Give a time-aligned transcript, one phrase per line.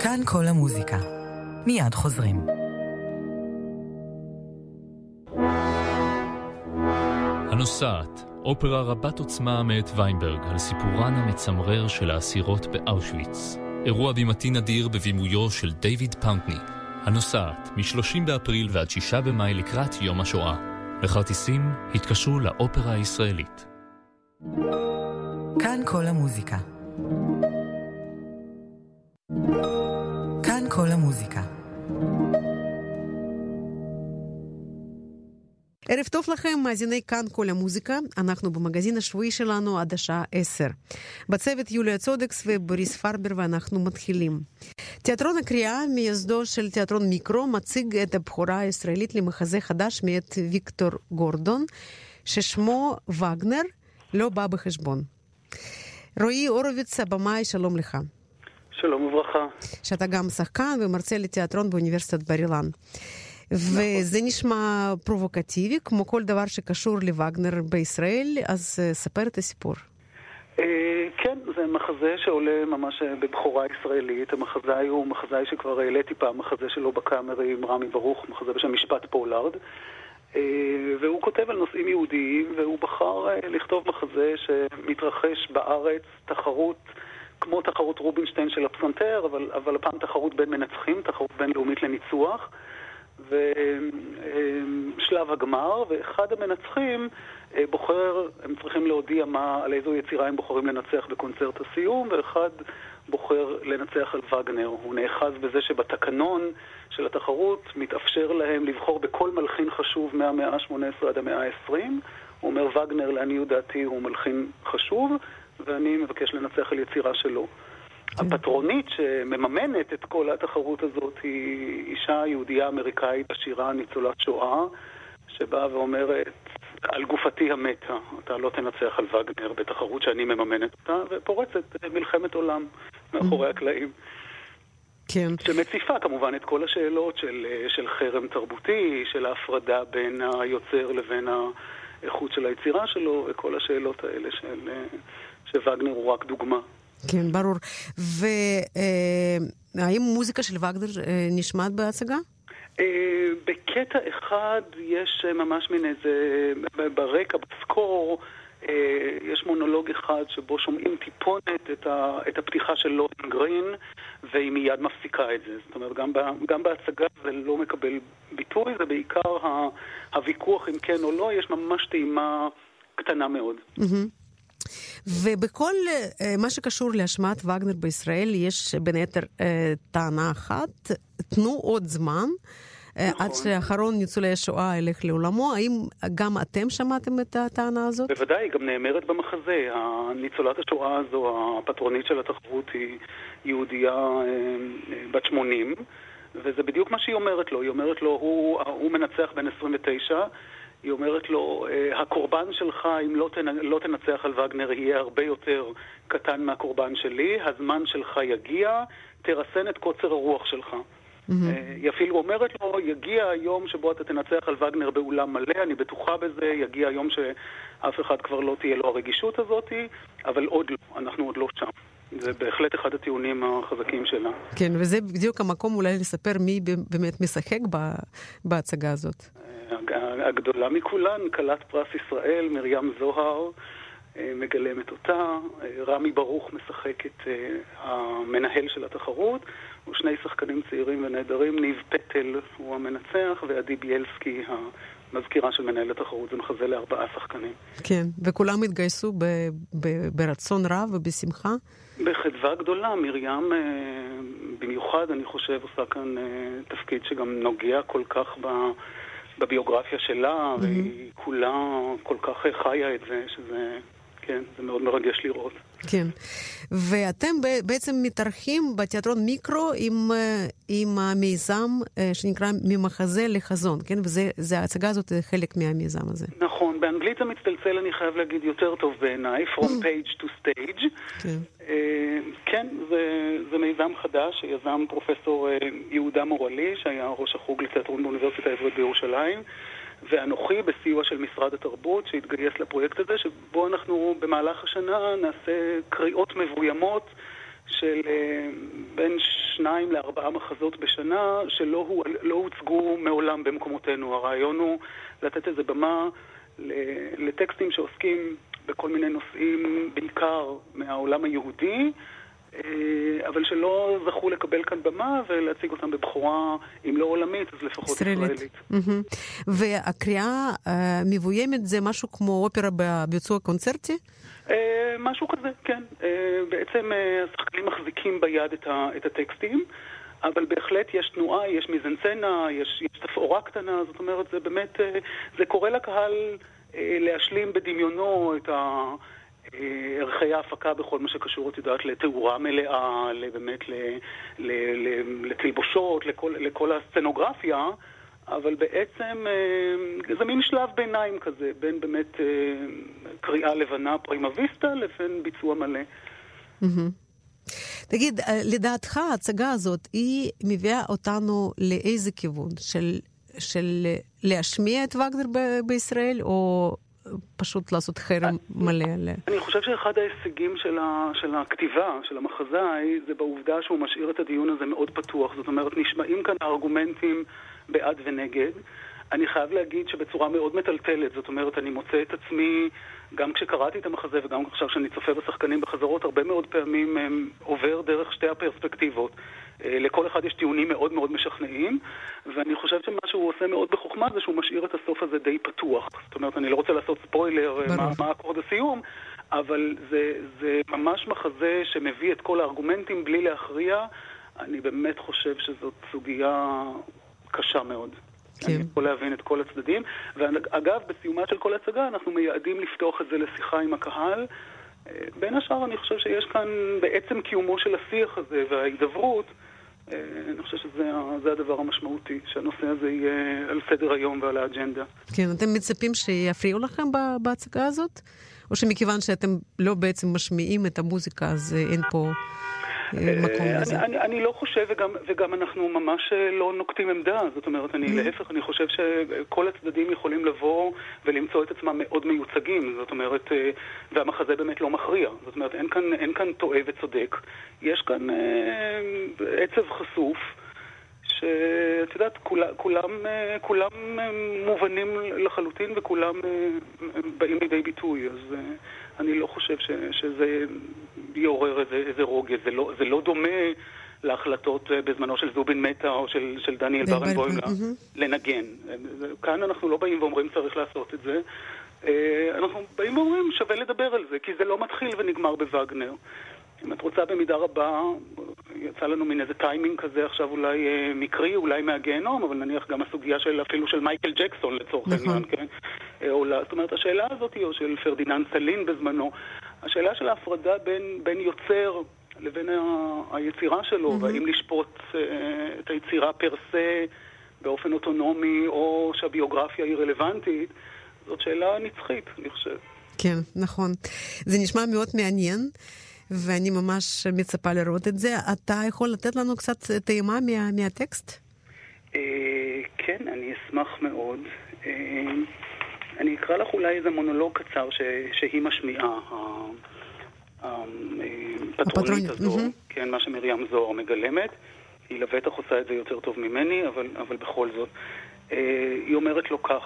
[0.00, 0.98] כאן כל המוזיקה.
[1.66, 2.46] מיד חוזרים.
[7.50, 13.56] הנוסעת, אופרה רבת עוצמה מאת ויינברג על סיפורן המצמרר של האסירות באושוויץ.
[13.86, 16.56] אירוע בימתי נדיר בבימויו של דיוויד פאונטני.
[17.02, 20.56] הנוסעת, מ-30 באפריל ועד 6 במאי לקראת יום השואה.
[21.02, 23.66] לכרטיסים התקשרו לאופרה הישראלית.
[25.58, 26.58] כאן כל המוזיקה.
[35.94, 37.98] ערב טוב לכם, מאזיני כאן כל המוזיקה.
[38.18, 40.66] אנחנו במגזין השבועי שלנו עד השעה 10.
[41.28, 44.40] בצוות יוליה צודקס ובוריס פרבר ואנחנו מתחילים.
[45.02, 51.64] תיאטרון הקריאה, מייסדו של תיאטרון מיקרו, מציג את הבכורה הישראלית למחזה חדש מאת ויקטור גורדון,
[52.24, 53.62] ששמו וגנר,
[54.14, 55.02] לא בא בחשבון.
[56.20, 57.96] רועי הורוביץ, הבמאי, שלום לך.
[58.80, 59.46] שלום וברכה.
[59.82, 62.68] שאתה גם שחקן ומרצה לתיאטרון באוניברסיטת בר אילן.
[63.52, 69.74] וזה נשמע פרובוקטיבי, כמו כל דבר שקשור לווגנר בישראל, אז ספר את הסיפור.
[71.18, 74.32] כן, זה מחזה שעולה ממש בבכורה ישראלית.
[74.32, 79.06] המחזאי הוא מחזאי שכבר העליתי פעם, מחזה שלו בקאמרי עם רמי ברוך, מחזה בשם משפט
[79.10, 79.52] פולארד.
[81.00, 86.76] והוא כותב על נושאים יהודיים, והוא בחר לכתוב מחזה שמתרחש בארץ, תחרות
[87.40, 92.50] כמו תחרות רובינשטיין של הפסנתר, אבל, אבל הפעם תחרות בין מנצחים, תחרות בינלאומית לניצוח.
[93.28, 97.08] ושלב הגמר, ואחד המנצחים
[97.70, 102.50] בוחר, הם צריכים להודיע מה, על איזו יצירה הם בוחרים לנצח בקונצרט הסיום, ואחד
[103.08, 104.66] בוחר לנצח על וגנר.
[104.66, 106.42] הוא נאחז בזה שבתקנון
[106.90, 111.72] של התחרות מתאפשר להם לבחור בכל מלחין חשוב מהמאה ה-18 עד המאה ה-20.
[112.40, 115.12] הוא אומר, וגנר, לעניות דעתי, הוא מלחין חשוב,
[115.60, 117.46] ואני מבקש לנצח על יצירה שלו.
[118.18, 124.64] הפטרונית שמממנת את כל התחרות הזאת היא אישה יהודייה אמריקאית עשירה, ניצולת שואה,
[125.28, 126.32] שבאה ואומרת,
[126.82, 132.66] על גופתי המתה, אתה לא תנצח על וגנר בתחרות שאני מממנת אותה, ופורצת מלחמת עולם
[133.14, 133.92] מאחורי הקלעים.
[135.08, 135.28] כן.
[135.40, 142.32] שמציפה כמובן את כל השאלות של, של חרם תרבותי, של ההפרדה בין היוצר לבין האיכות
[142.32, 144.70] של היצירה שלו, וכל השאלות האלה של,
[145.44, 146.58] שווגנר הוא רק דוגמה.
[147.08, 147.54] כן, ברור.
[149.74, 152.16] והאם מוזיקה של וגנר נשמעת בהצגה?
[153.44, 156.52] בקטע אחד יש ממש מין איזה,
[156.94, 158.18] ברקע, בסקור,
[159.22, 163.64] יש מונולוג אחד שבו שומעים טיפונת את, ה, את הפתיחה של לורן גרין,
[164.32, 165.52] והיא מיד מפסיקה את זה.
[165.66, 166.12] זאת אומרת, גם,
[166.48, 167.92] גם בהצגה זה לא מקבל
[168.32, 169.36] ביטוי, זה בעיקר
[170.14, 172.48] הוויכוח אם כן או לא, יש ממש טעימה
[172.94, 173.56] קטנה מאוד.
[173.78, 174.21] Mm-hmm.
[175.06, 175.72] ובכל
[176.38, 179.20] מה שקשור להשמעת וגנר בישראל יש בין היתר
[179.90, 180.90] טענה אחת,
[181.34, 182.26] תנו עוד זמן.
[182.96, 183.26] נכון.
[183.26, 185.52] עד שאחרון ניצולי השואה ילך לעולמו.
[185.54, 185.72] האם
[186.14, 188.10] גם אתם שמעתם את הטענה הזאת?
[188.10, 189.68] בוודאי, גם נאמרת במחזה.
[190.16, 192.98] ניצולת השואה הזו, הפטרונית של התחרות, היא
[193.44, 193.94] יהודייה
[195.10, 195.74] בת 80,
[196.34, 197.62] וזה בדיוק מה שהיא אומרת לו.
[197.62, 200.20] היא אומרת לו, הוא, הוא מנצח בן 29,
[200.82, 203.56] היא אומרת לו, הקורבן שלך, אם לא, תנ...
[203.56, 205.64] לא תנצח על וגנר, יהיה הרבה יותר
[206.08, 208.84] קטן מהקורבן שלי, הזמן שלך יגיע,
[209.22, 210.66] תרסן את קוצר הרוח שלך.
[210.72, 211.32] Mm-hmm.
[211.76, 216.16] היא אפילו אומרת לו, יגיע היום שבו אתה תנצח על וגנר באולם מלא, אני בטוחה
[216.16, 219.72] בזה, יגיע היום שאף אחד כבר לא תהיה לו הרגישות הזאת,
[220.24, 221.66] אבל עוד לא, אנחנו עוד לא שם.
[222.18, 224.30] זה בהחלט אחד הטיעונים החזקים שלה.
[224.56, 226.60] כן, וזה בדיוק המקום אולי לספר מי
[226.90, 227.58] באמת משחק
[228.44, 229.22] בהצגה הזאת.
[230.24, 233.50] הגדולה מכולן, כלת פרס ישראל, מרים זוהר,
[234.16, 235.38] מגלמת אותה,
[235.86, 237.28] רמי ברוך משחק את
[237.78, 239.40] המנהל של התחרות,
[239.90, 244.42] ושני שחקנים צעירים ונהדרים, ניב פטל הוא המנצח, ועדי ביאלסקי
[245.12, 246.30] המזכירה של מנהל התחרות.
[246.30, 247.52] זה מחזה לארבעה שחקנים.
[247.84, 249.48] כן, וכולם התגייסו ב-
[249.80, 251.48] ב- ברצון רב ובשמחה?
[252.04, 253.52] בחדווה גדולה, מרים
[254.58, 256.14] במיוחד, אני חושב, עושה כאן
[256.68, 258.46] תפקיד שגם נוגע כל כך ב...
[259.38, 260.62] בביוגרפיה שלה, mm-hmm.
[260.62, 261.52] והיא כולה
[262.02, 263.78] כל כך חיה את זה, שזה,
[264.22, 265.52] כן, זה מאוד מרגש לראות.
[265.90, 266.06] כן.
[266.70, 267.34] ואתם
[267.66, 270.10] בעצם מתארחים בתיאטרון מיקרו עם,
[270.68, 271.70] עם המיזם
[272.12, 273.98] שנקרא ממחזה לחזון, כן?
[274.38, 276.26] וההצגה הזאת היא חלק מהמיזם הזה.
[276.40, 280.82] נכון, באנגלית זה מצטלצל, אני חייב להגיד, יותר טוב בעיניי, From Page to Stage.
[281.22, 281.38] כן,
[282.46, 283.02] כן זה,
[283.50, 285.48] זה מיזם חדש שיזם פרופסור
[285.90, 289.38] יהודה מורלי, שהיה ראש החוג לתיאטרון באוניברסיטה העברית בירושלים.
[290.10, 297.10] ואנוכי בסיוע של משרד התרבות שהתגייס לפרויקט הזה, שבו אנחנו במהלך השנה נעשה קריאות מבוימות
[297.66, 298.48] של אה,
[298.94, 299.16] בין
[299.56, 304.14] שניים לארבעה מחזות בשנה שלא לא הוצגו מעולם במקומותינו.
[304.14, 304.78] הרעיון הוא
[305.22, 306.08] לתת איזה במה
[307.18, 311.92] לטקסטים שעוסקים בכל מיני נושאים, בעיקר מהעולם היהודי,
[313.28, 318.30] אבל שלא זכו לקבל כאן במה ולהציג אותם בבחורה, אם לא עולמית, אז לפחות ישראלית.
[318.30, 318.52] ישראלית.
[319.46, 320.70] והקריאה uh,
[321.10, 323.98] מבוימת זה משהו כמו אופרה בביצוע קונצרטי?
[324.48, 324.52] Uh,
[324.98, 325.82] משהו כזה, כן.
[326.48, 326.90] בעצם
[327.24, 328.52] השחקנים מחזיקים ביד
[328.96, 329.64] את הטקסטים.
[330.24, 334.80] אבל בהחלט יש תנועה, יש מיזנסצנה, יש, יש תפאורה קטנה, זאת אומרת, זה באמת,
[335.38, 336.12] זה קורא לקהל
[336.74, 338.94] להשלים בדמיונו את ה...
[340.00, 343.60] ערכי ההפקה בכל מה שקשור, את יודעת, לתאורה מלאה, באמת
[345.24, 347.70] לתלבושות, לכל, לכל הסצנוגרפיה,
[348.28, 352.24] אבל בעצם אה, זה מין שלב ביניים כזה, בין באמת אה,
[353.20, 355.80] קריאה לבנה פרימה ויסטה לבין ביצוע מלא.
[357.88, 362.48] תגיד, אה, לדעתך ההצגה הזאת, היא מביאה אותנו לאיזה כיוון?
[362.58, 362.98] של,
[363.38, 363.86] של
[364.24, 366.76] להשמיע את וגנר ב- בישראל, או
[367.36, 369.14] פשוט לעשות חרם מלא עליה.
[369.28, 374.20] אני חושב שאחד ההישגים של, ה, של הכתיבה, של המחזאי, זה בעובדה שהוא משאיר את
[374.20, 375.32] הדיון הזה מאוד פתוח.
[375.36, 377.24] זאת אומרת, נשמעים כאן הארגומנטים
[377.68, 378.52] בעד ונגד.
[379.12, 382.68] אני חייב להגיד שבצורה מאוד מטלטלת, זאת אומרת, אני מוצא את עצמי,
[383.14, 387.80] גם כשקראתי את המחזה וגם עכשיו כשאני צופה בשחקנים בחזרות, הרבה מאוד פעמים הם, עובר
[387.80, 389.12] דרך שתי הפרספקטיבות.
[389.64, 391.78] אה, לכל אחד יש טיעונים מאוד מאוד משכנעים,
[392.36, 395.88] ואני חושב שמה שהוא עושה מאוד בחוכמה זה שהוא משאיר את הסוף הזה די פתוח.
[396.04, 398.80] זאת אומרת, אני לא רוצה לעשות ספוילר אה, מה, מה אקורד הסיום,
[399.32, 403.86] אבל זה, זה ממש מחזה שמביא את כל הארגומנטים בלי להכריע.
[404.40, 406.62] אני באמת חושב שזאת סוגיה
[407.30, 407.90] קשה מאוד.
[408.40, 408.52] כן.
[408.52, 409.82] אני יכול להבין את כל הצדדים.
[410.16, 414.26] ואגב, בסיומה של כל הצגה אנחנו מייעדים לפתוח את זה לשיחה עם הקהל.
[415.20, 416.48] בין השאר, אני חושב שיש כאן,
[416.80, 419.26] בעצם קיומו של השיח הזה וההידברות,
[419.92, 419.98] אה,
[420.28, 424.84] אני חושב שזה הדבר המשמעותי, שהנושא הזה יהיה על סדר היום ועל האג'נדה.
[425.16, 426.82] כן, אתם מצפים שיפריעו לכם
[427.22, 428.00] בהצגה הזאת?
[428.50, 432.10] או שמכיוון שאתם לא בעצם משמיעים את המוזיקה, אז אה, אין פה...
[432.94, 433.78] מקום אה, לזה.
[433.78, 437.20] אני, אני לא חושב, וגם, וגם אנחנו ממש אה, לא נוקטים עמדה.
[437.34, 438.04] זאת אומרת, אני mm-hmm.
[438.04, 440.72] להפך, אני חושב שכל הצדדים יכולים לבוא
[441.04, 442.74] ולמצוא את עצמם מאוד מיוצגים.
[442.76, 443.50] זאת אומרת, אה,
[443.92, 445.10] והמחזה באמת לא מכריע.
[445.24, 447.16] זאת אומרת, אין כאן, אין כאן טועה וצודק.
[447.62, 448.80] יש כאן אה,
[449.36, 450.18] עצב חשוף.
[451.04, 452.90] שאת יודעת, כולם, כולם,
[453.40, 453.70] כולם
[454.46, 456.14] מובנים לחלוטין וכולם
[457.18, 458.36] באים לידי ביטוי, אז
[459.00, 460.44] אני לא חושב ש, שזה
[461.16, 462.38] יעורר איזה, איזה רוגז.
[462.44, 463.28] זה לא, זה לא דומה
[464.04, 467.34] להחלטות אה, בזמנו של זובין מטה או של, של דניאל ברנבוים
[467.96, 468.44] לנגן.
[469.22, 471.20] כאן אנחנו לא באים ואומרים צריך לעשות את זה.
[471.86, 475.92] אה, אנחנו באים ואומרים שווה לדבר על זה, כי זה לא מתחיל ונגמר בווגנר.
[476.64, 477.82] אם את רוצה במידה רבה,
[478.56, 482.82] יצא לנו מין איזה טיימינג כזה עכשיו אולי אה, מקרי, אולי מהגיהנום, אבל נניח גם
[482.82, 485.06] הסוגיה של אפילו של מייקל ג'קסון לצורך נכון.
[485.08, 485.46] העניין, כן?
[486.02, 486.42] אה, עולה.
[486.42, 489.10] זאת אומרת, השאלה הזאת, או של פרדיננד סלין בזמנו,
[489.62, 491.80] השאלה של ההפרדה בין, בין יוצר
[492.20, 492.62] לבין ה,
[493.12, 494.04] היצירה שלו, mm-hmm.
[494.04, 495.00] והאם לשפוט אה,
[495.60, 496.84] את היצירה פר סה
[497.42, 500.50] באופן אוטונומי, או שהביוגרפיה היא רלוונטית,
[501.06, 502.56] זאת שאלה נצחית, אני חושב.
[502.98, 503.72] כן, נכון.
[504.26, 505.38] זה נשמע מאוד מעניין.
[506.12, 508.16] ואני ממש מצפה לראות את זה.
[508.32, 511.20] אתה יכול לתת לנו קצת טעימה מה, מהטקסט?
[511.94, 512.00] אה,
[512.78, 514.20] כן, אני אשמח מאוד.
[516.00, 517.80] אני אקרא לך אולי איזה מונולוג קצר ש,
[518.12, 518.98] שהיא משמיעה,
[521.58, 524.30] הפטרונית הזו, כן, מה שמרים זוהר מגלמת.
[524.90, 527.68] היא לבטח עושה את זה יותר טוב ממני, אבל, אבל בכל זאת.
[528.32, 528.38] אה,
[528.86, 529.62] היא אומרת לו כך: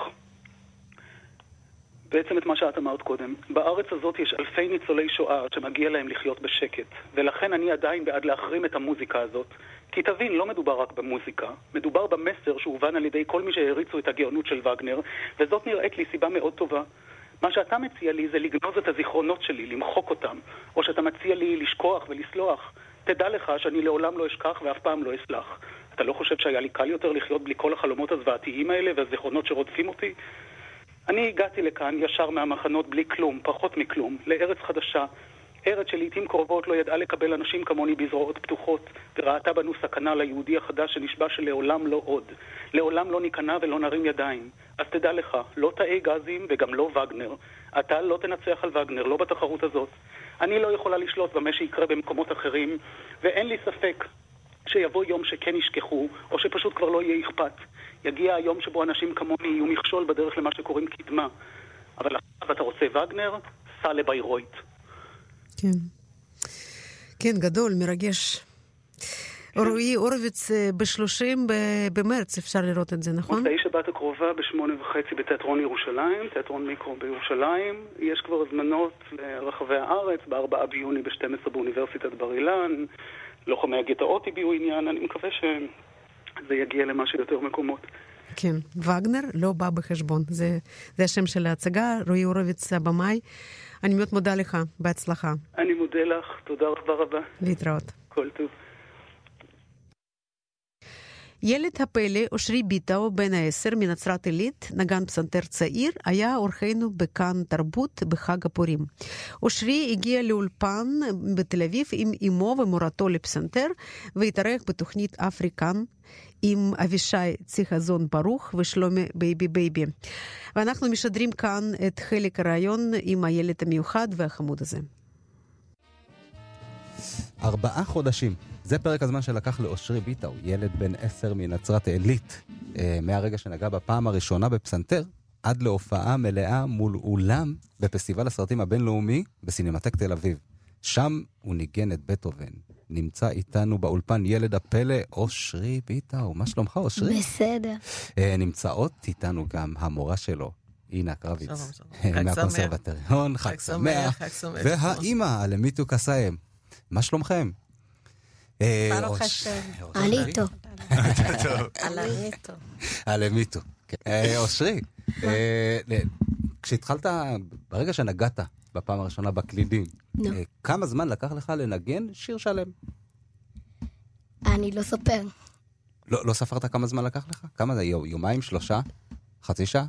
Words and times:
בעצם 2.17 2.39
את 2.39 2.47
מה 2.47 2.57
שאת 2.57 2.79
אמרת 2.79 3.03
קודם. 3.03 3.35
בארץ 3.51 3.87
הזאת 3.93 4.19
יש 4.19 4.35
אלפי 4.39 4.69
ניצולי 4.69 5.09
שואה 5.09 5.43
שמגיע 5.55 5.91
להם 5.91 6.09
לחיות 6.09 6.41
בשקט, 6.41 6.87
ולכן 7.15 7.53
אני 7.53 7.73
עדיין 7.73 8.05
בעד 8.05 8.25
להחרים 8.25 8.65
את 8.65 8.75
המוזיקה 8.75 9.21
הזאת. 9.21 9.47
כי 9.93 10.03
תבין, 10.03 10.33
לא 10.33 10.47
מדובר 10.47 10.81
רק 10.81 10.93
במוזיקה, 10.93 11.47
מדובר 11.75 12.07
במסר 12.07 12.59
שהובן 12.59 12.97
על 12.97 13.05
ידי 13.05 13.25
כל 13.27 13.43
מי 13.43 13.53
שהעריצו 13.53 13.99
את 13.99 14.09
הגאונות 14.09 14.47
של 14.47 14.61
וגנר, 14.69 15.01
וזאת 15.41 15.67
נראית 15.67 15.99
לי 15.99 16.05
סיבה 16.11 16.29
מאוד 16.29 16.53
טובה. 16.53 16.83
מה 17.43 17.53
שאתה 17.53 17.79
מציע 17.79 18.13
לי 18.13 18.29
זה 18.29 18.39
לגנוז 18.39 18.79
את 18.79 18.89
הזיכרונות 18.89 19.43
שלי, 19.43 19.67
למחוק 19.67 20.11
אותם, 20.11 20.39
או 20.77 20.83
שאתה 20.83 21.03
מציע 21.03 21.35
לי 21.35 21.57
לשכוח 21.57 22.09
ולסלוח. 22.09 22.73
תדע 23.05 23.29
לך 23.29 23.53
שאני 23.59 23.83
לעולם 23.83 24.19
לא 24.19 24.27
אשכח 24.27 24.63
ואף 24.65 24.79
פעם 24.79 25.03
לא 25.03 25.11
אסלח. 25.15 25.59
אתה 25.95 26.05
לא 26.05 26.13
חושב 26.13 26.37
שהיה 26.39 26.61
לי 26.61 26.69
קל 26.69 26.91
יותר 26.91 27.13
לחיות 27.13 27.43
בלי 27.43 27.55
כל 27.57 27.73
החלומות 27.73 28.13
הזוועתיים 28.13 28.71
האלה 28.71 28.91
והזיכרונות 28.97 29.47
שרודפים 29.47 29.89
אותי? 29.89 30.15
אני 31.09 31.29
הגעתי 31.29 31.63
לכאן 31.63 31.99
ישר 31.99 32.31
מהמחנות 32.31 32.89
בלי 32.91 33.05
כלום, 33.05 33.41
פחות 33.43 33.77
מכלום, 33.77 34.17
לארץ 34.27 34.59
חדשה. 34.59 35.05
ארץ 35.67 35.87
שלעיתים 35.91 36.29
קרובות 36.29 36.69
לא 36.69 36.75
ידעה 36.75 36.97
לקבל 36.97 37.33
אנשים 37.33 37.65
כמוני 37.65 37.95
בזרועות 37.95 38.39
פתוחות, 38.39 38.91
וראתה 39.19 39.53
בנו 39.53 39.73
סכנה 39.83 40.15
ליהודי 40.15 40.57
החדש 40.57 40.95
שנשבע 40.95 41.29
שלעולם 41.29 41.87
לא 41.87 42.03
עוד. 42.05 42.25
לעולם 42.75 43.11
לא 43.11 43.21
ניכנע 43.21 43.57
ולא 43.61 43.79
נרים 43.79 44.07
ידיים. 44.07 44.51
אז 44.79 44.87
תדע 44.91 45.13
לך, 45.13 45.37
לא 45.57 45.73
תאי 45.77 46.01
גזים 46.01 46.47
וגם 46.49 46.75
לא 46.75 46.91
וגנר. 46.95 47.35
אתה 47.79 48.01
לא 48.01 48.19
תנצח 48.23 48.59
על 48.65 48.71
וגנר, 48.79 49.03
לא 49.03 49.17
בתחרות 49.17 49.63
הזאת. 49.63 49.89
אני 50.41 50.59
לא 50.59 50.73
יכולה 50.73 50.97
לשלוט 50.97 51.33
במה 51.35 51.53
שיקרה 51.53 51.87
במקומות 51.87 52.33
אחרים, 52.33 52.79
ואין 53.23 53.47
לי 53.47 53.57
ספק 53.65 54.05
שיבוא 54.69 55.05
יום 55.05 55.25
שכן 55.25 55.57
ישכחו, 55.57 56.09
או 56.31 56.39
שפשוט 56.39 56.75
כבר 56.75 56.89
לא 56.89 57.03
יהיה 57.03 57.27
אכפת. 57.27 57.53
יגיע 58.05 58.35
היום 58.35 58.61
שבו 58.61 58.83
אנשים 58.83 59.15
כמוני 59.15 59.49
יהיו 59.49 59.67
מכשול 59.67 60.05
בדרך 60.09 60.39
למה 60.39 60.51
שקוראים 60.57 60.87
קדמה. 60.87 61.29
אבל 61.99 62.17
עכשיו 62.41 62.55
אתה 62.55 62.63
רוצה 62.63 62.87
וגנר? 62.91 63.39
סע 63.83 63.93
לביירויט. 63.93 64.53
כן. 65.61 65.79
כן, 67.19 67.33
גדול, 67.39 67.73
מרגש. 67.79 68.47
רועי 69.57 69.95
הורוביץ 69.95 70.51
ב-30 70.77 71.53
במרץ, 71.93 72.39
אפשר 72.39 72.61
לראות 72.63 72.93
את 72.93 73.03
זה, 73.03 73.11
נכון? 73.13 73.39
מוצאי 73.39 73.57
שבת 73.63 73.89
הקרובה 73.89 74.33
בשמונה 74.33 74.75
וחצי 74.81 75.15
בתיאטרון 75.15 75.61
ירושלים, 75.61 76.29
תיאטרון 76.33 76.67
מיקרו 76.67 76.97
בירושלים. 76.97 77.85
יש 77.99 78.21
כבר 78.21 78.43
הזמנות 78.47 78.93
לרחבי 79.13 79.77
הארץ, 79.77 80.21
ב-4 80.29 80.67
ביוני 80.67 81.03
ב-12 81.03 81.51
באוניברסיטת 81.51 82.13
בר 82.19 82.33
אילן. 82.33 82.85
לוחמי 83.47 83.79
הגטאות 83.79 84.27
הביעו 84.27 84.53
עניין, 84.53 84.89
אני 84.89 85.01
מקווה 85.01 85.29
שזה 85.31 86.55
יגיע 86.55 86.85
למה 86.85 87.07
שיותר 87.07 87.41
מקומות. 87.41 87.81
כן, 88.37 88.57
וגנר 88.77 89.21
לא 89.35 89.53
בא 89.53 89.71
בחשבון, 89.71 90.23
זה, 90.29 90.59
זה 90.97 91.05
השם 91.05 91.27
של 91.27 91.47
ההצגה, 91.47 91.99
רועי 92.09 92.23
הורוביץ 92.23 92.73
הבמאי. 92.73 93.21
אני 93.85 93.95
מאוד 93.95 94.09
מודה 94.13 94.35
לך, 94.35 94.57
בהצלחה. 94.81 95.33
אני 95.59 95.75
מודה 95.75 96.05
לך, 96.05 96.27
תודה 96.45 96.67
רבה 96.67 96.95
רבה. 96.95 97.21
להתראות. 97.43 97.93
כל 98.09 98.29
טוב. 98.31 98.49
ילד 101.49 101.71
הפלא, 101.81 102.21
אושרי 102.33 102.63
ביטאו, 102.63 103.11
בן 103.11 103.35
העשר, 103.35 103.71
מנצרת 103.77 104.27
עילית, 104.27 104.69
נגן 104.75 105.05
פסנתר 105.05 105.41
צעיר, 105.41 105.91
היה 106.05 106.37
אורחנו 106.37 106.91
בכאן 106.97 107.43
תרבות 107.49 108.03
בחג 108.09 108.47
הפורים. 108.47 108.79
אושרי 109.43 109.89
הגיע 109.93 110.23
לאולפן 110.23 110.87
בתל 111.35 111.63
אביב 111.63 111.87
עם 111.93 112.13
אמו 112.29 112.57
ומורתו 112.59 113.09
לפסנתר, 113.09 113.67
והתארח 114.17 114.63
בתוכנית 114.69 115.21
אפריקן 115.21 115.85
עם 116.43 116.73
אבישי 116.85 117.37
ציחזון 117.47 118.07
ברוך 118.13 118.55
ושלומי 118.59 119.05
בייבי 119.15 119.49
בייבי. 119.49 119.85
ואנחנו 120.57 120.89
משדרים 120.89 121.33
כאן 121.33 121.73
את 121.87 122.01
חלק 122.01 122.41
הראיון 122.41 122.93
עם 123.03 123.25
הילד 123.25 123.57
המיוחד 123.63 124.09
והחמוד 124.17 124.61
הזה. 124.61 124.79
ארבעה 127.43 127.85
חודשים. 127.85 128.56
זה 128.67 128.79
פרק 128.79 129.03
הזמן 129.03 129.23
שלקח 129.23 129.61
לאושרי 129.61 130.01
ביטאו, 130.01 130.33
ילד 130.45 130.71
בן 130.79 130.95
עשר 130.95 131.35
מנצרת 131.35 131.89
עילית, 131.89 132.43
אה, 132.79 132.99
מהרגע 133.03 133.39
שנגע 133.39 133.69
בפעם 133.69 134.07
הראשונה 134.07 134.49
בפסנתר, 134.49 135.03
עד 135.43 135.63
להופעה 135.63 136.17
מלאה 136.17 136.67
מול 136.67 136.97
אולם 136.97 137.55
בפסטיבל 137.81 138.27
הסרטים 138.27 138.61
הבינלאומי 138.61 139.25
בסינמטק 139.43 139.97
תל 139.97 140.13
אביב. 140.13 140.39
שם 140.83 141.21
הוא 141.41 141.55
ניגן 141.55 141.93
את 141.93 142.01
בטהובן. 142.07 142.47
נמצא 142.91 143.29
איתנו 143.29 143.79
באולפן 143.79 144.23
ילד 144.27 144.55
הפלא, 144.55 144.95
אושרי 145.13 145.81
ביטאו. 145.87 146.35
מה 146.35 146.47
שלומך, 146.47 146.77
אושרי? 146.77 147.19
בסדר. 147.19 147.75
אה, 148.19 148.37
נמצאות 148.39 148.93
איתנו 149.09 149.47
גם 149.49 149.75
המורה 149.79 150.17
שלו, 150.17 150.53
אינה 150.93 151.15
קרביץ. 151.15 151.47
שלום, 151.49 151.59
שלום. 151.73 151.91
אה, 152.05 152.13
חג 152.13 152.23
מהקונסרבטוריון, 152.25 153.39
חג 153.39 153.59
שמח, 153.61 153.77
שמח. 153.77 154.19
חג 154.19 154.29
שמח. 154.29 154.61
והאימא, 154.65 155.45
אלמיתו 155.45 155.87
קסאם. 155.87 156.37
מה 156.91 157.03
שלומכם? 157.03 157.33
אה, 157.41 157.45
ברוך 157.45 157.55
אוש- 157.55 157.55
השם. 157.55 157.55
אושרי? 157.55 158.46
אני 159.97 160.25
איתו. 160.25 160.43
על. 161.83 161.99
אלמיתו. 163.09 163.61
כן. 163.89 163.97
אה, 164.07 164.39
אושרי, 164.39 164.81
אה, 165.25 165.79
כשהתחלת, 166.63 167.07
ברגע 167.71 167.93
שנגעת 167.93 168.41
בפעם 168.75 169.01
הראשונה 169.01 169.31
בקלידים. 169.31 169.85
אה, 170.27 170.31
כמה 170.65 170.87
זמן 170.87 171.09
לקח 171.09 171.33
לך 171.33 171.51
לנגן 171.51 172.07
שיר 172.13 172.37
שלם? 172.37 172.67
אני 174.47 174.71
לא 174.71 174.83
סופר. 174.83 175.23
לא 176.09 176.27
לא 176.27 176.33
ספרת 176.33 176.73
כמה 176.73 176.87
זמן 176.87 177.05
לקח 177.05 177.27
לך? 177.31 177.47
כמה 177.55 177.75
זה? 177.75 177.85
יום- 177.85 178.07
יומיים? 178.07 178.43
שלושה? 178.43 178.81
חצי 179.45 179.67
שעה? 179.67 179.85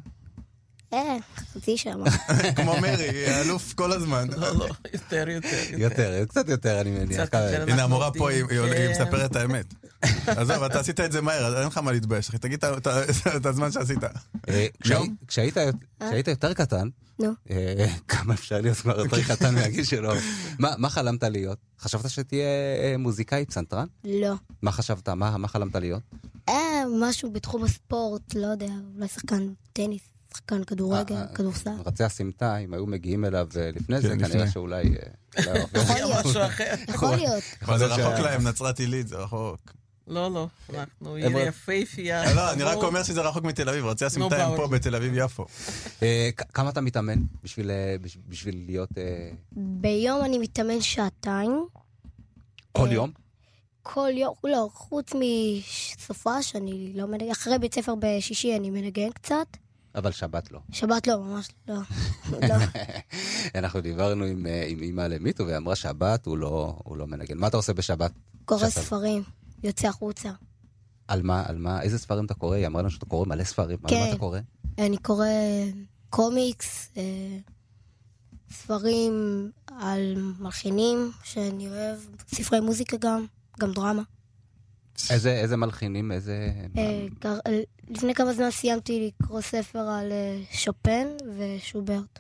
אה, 0.93 1.17
חצי 1.53 1.77
שעה. 1.77 1.93
כמו 2.55 2.75
מרי, 2.81 3.41
אלוף 3.41 3.73
כל 3.73 3.91
הזמן. 3.91 4.27
לא, 4.37 4.55
לא, 4.57 4.67
יותר, 4.93 5.29
יותר. 5.29 5.63
יותר, 5.77 6.25
קצת 6.25 6.49
יותר, 6.49 6.81
אני 6.81 6.91
מניח. 6.91 7.29
הנה, 7.67 7.83
המורה 7.83 8.11
פה, 8.11 8.29
היא 8.29 8.43
כן. 8.45 8.91
מספרת 8.91 9.31
את 9.31 9.35
האמת. 9.35 9.73
עזוב, 10.27 10.63
אתה 10.63 10.79
עשית 10.79 10.99
את 10.99 11.11
זה 11.11 11.21
מהר, 11.21 11.45
אז 11.45 11.53
אין 11.53 11.67
לך 11.67 11.77
מה 11.77 11.91
להתבייש, 11.91 12.29
אחי. 12.29 12.37
תגיד 12.37 12.59
את 13.35 13.45
הזמן 13.45 13.71
שעשית. 13.71 14.03
אה, 14.49 14.67
יום? 14.85 15.15
כשהיית 15.27 15.57
יותר 16.27 16.53
קטן. 16.53 16.89
אה, 17.49 17.87
כמה 18.07 18.33
אפשר 18.33 18.61
להיות 18.61 18.77
כבר 18.77 18.99
יותר 18.99 19.23
קטן 19.23 19.55
מהגיל 19.55 19.83
שלו, 19.83 20.13
מה 20.59 20.73
מה 20.77 20.89
חלמת 20.89 21.23
להיות? 21.23 21.57
חשבת 21.79 22.09
שתהיה 22.09 22.47
אה, 22.81 22.97
מוזיקאי, 22.97 23.45
פסנתרן? 23.45 23.87
לא. 24.03 24.33
מה 24.61 24.71
חשבת? 24.71 25.09
מה 25.09 25.37
מה 25.37 25.47
חלמת 25.47 25.75
להיות? 25.75 26.03
אה, 26.49 26.83
משהו 26.99 27.31
בתחום 27.31 27.63
הספורט, 27.63 28.35
לא 28.35 28.47
יודע, 28.47 28.69
אולי 28.95 29.07
שחקן 29.07 29.47
טניס, 29.73 30.01
שחקן 30.33 30.63
כדורגל, 30.63 31.15
אה, 31.15 31.21
אה, 31.21 31.27
כדורסל. 31.35 31.69
רצי 31.85 32.03
הסמטה, 32.03 32.57
אם 32.57 32.73
היו 32.73 32.85
מגיעים 32.85 33.25
אליו 33.25 33.47
אה, 33.59 33.69
לפני 33.75 34.01
זה, 34.01 34.09
כן, 34.09 34.19
כנראה 34.19 34.37
לפני. 34.37 34.51
שאולי... 34.51 34.83
אולי- 35.37 35.59
יכול 35.75 35.95
להיות. 35.95 36.25
משהו 36.25 36.41
אחר. 36.45 36.73
יכול 36.87 37.15
להיות. 37.15 37.43
אבל 37.61 37.77
זה 37.77 37.85
רחוק 37.85 38.19
להם, 38.19 38.47
נצרת 38.47 38.79
עילית, 38.79 39.07
זה 39.07 39.15
רחוק. 39.17 39.59
לא, 40.07 40.31
לא, 40.33 40.47
אנחנו 40.73 41.13
עיר 41.15 41.37
רק- 41.37 41.47
יפהפייה. 41.47 42.33
לא, 42.33 42.51
אני 42.53 42.63
רק. 42.63 42.77
אומר 42.77 43.03
שזה 43.03 43.21
רחוק 43.21 43.43
מתל 43.43 43.69
אביב, 43.69 43.85
רצי 43.85 44.05
הסמטה 44.05 44.45
הם. 44.47 44.55
פה 44.57 44.67
בתל 44.67 44.95
אביב-יפו. 44.95 45.45
אה, 46.03 46.29
כמה 46.53 46.69
אתה 46.69 46.81
מתאמן 46.81 47.19
בשביל 47.43 47.71
בש- 48.01 48.17
בשביל 48.27 48.63
להיות 48.67 48.89
ביום 49.51 50.25
אני 50.25 50.37
מתאמן 50.37 50.81
שעתיים. 50.81 51.65
כל 52.71 52.87
יום? 52.91 53.11
כל 53.83 54.09
יום, 54.13 54.33
לא, 54.43 54.69
חוץ 54.73 55.11
מסופה 55.15 56.43
שאני 56.43 56.91
לא 56.95 57.07
מנגן, 57.07 57.31
אחרי 57.31 57.59
בית 57.59 57.75
ספר 57.75 57.93
בשישי 57.99 58.55
אני 58.55 58.69
מנגן 58.69 59.09
קצת. 59.11 59.47
אבל 59.97 60.11
שבת 60.11 60.51
לא. 60.51 60.59
שבת 60.71 61.07
לא, 61.07 61.19
ממש 61.23 61.49
לא. 61.67 61.75
לא. 62.49 62.55
אנחנו 63.55 63.81
דיברנו 63.81 64.23
עם 64.25 64.45
אה, 64.47 64.65
עם 64.67 64.81
אימא 64.81 65.01
למיטו, 65.01 65.45
והיא 65.45 65.57
אמרה 65.57 65.75
שבת 65.75 66.25
הוא 66.25 66.37
לא 66.37 66.79
הוא 66.83 66.97
לא 66.97 67.07
מנגן. 67.07 67.37
מה 67.37 67.47
אתה 67.47 67.57
עושה 67.57 67.73
בשבת? 67.73 68.11
קורא 68.45 68.59
שאתה- 68.69 68.81
ספרים, 68.81 69.23
יוצא 69.63 69.87
החוצה. 69.87 70.31
על 71.07 71.21
מה, 71.21 71.43
על 71.45 71.57
מה, 71.57 71.81
איזה 71.81 71.99
ספרים 71.99 72.25
אתה 72.25 72.33
קורא? 72.33 72.55
היא 72.55 72.67
אמרה 72.67 72.81
לנו 72.81 72.91
שאתה 72.91 73.05
קורא 73.05 73.25
מלא 73.25 73.43
ספרים. 73.43 73.77
על 73.83 73.93
מה 73.95 74.03
כן. 74.03 74.09
אתה 74.09 74.17
קורא? 74.19 74.39
אני 74.77 74.97
קורא 74.97 75.27
קומיקס, 76.09 76.89
אה, 76.97 77.37
ספרים 78.51 79.13
על 79.67 80.33
מלחינים 80.39 81.11
שאני 81.23 81.67
אוהב, 81.69 81.99
ספרי 82.35 82.59
מוזיקה 82.59 82.97
גם, 82.97 83.25
גם 83.59 83.71
דרמה. 83.73 84.01
איזה 85.09 85.31
איזה 85.31 85.57
מלחינים, 85.57 86.11
איזה... 86.11 86.51
אה, 86.77 87.05
אה, 87.25 87.59
לפני 87.89 88.13
כמה 88.13 88.33
זמן 88.33 88.51
סיימתי 88.51 89.11
לקרוא 89.21 89.41
ספר 89.41 89.79
על 89.79 90.11
אה, 90.11 90.39
שופן 90.51 91.07
ושוברט. 91.37 92.19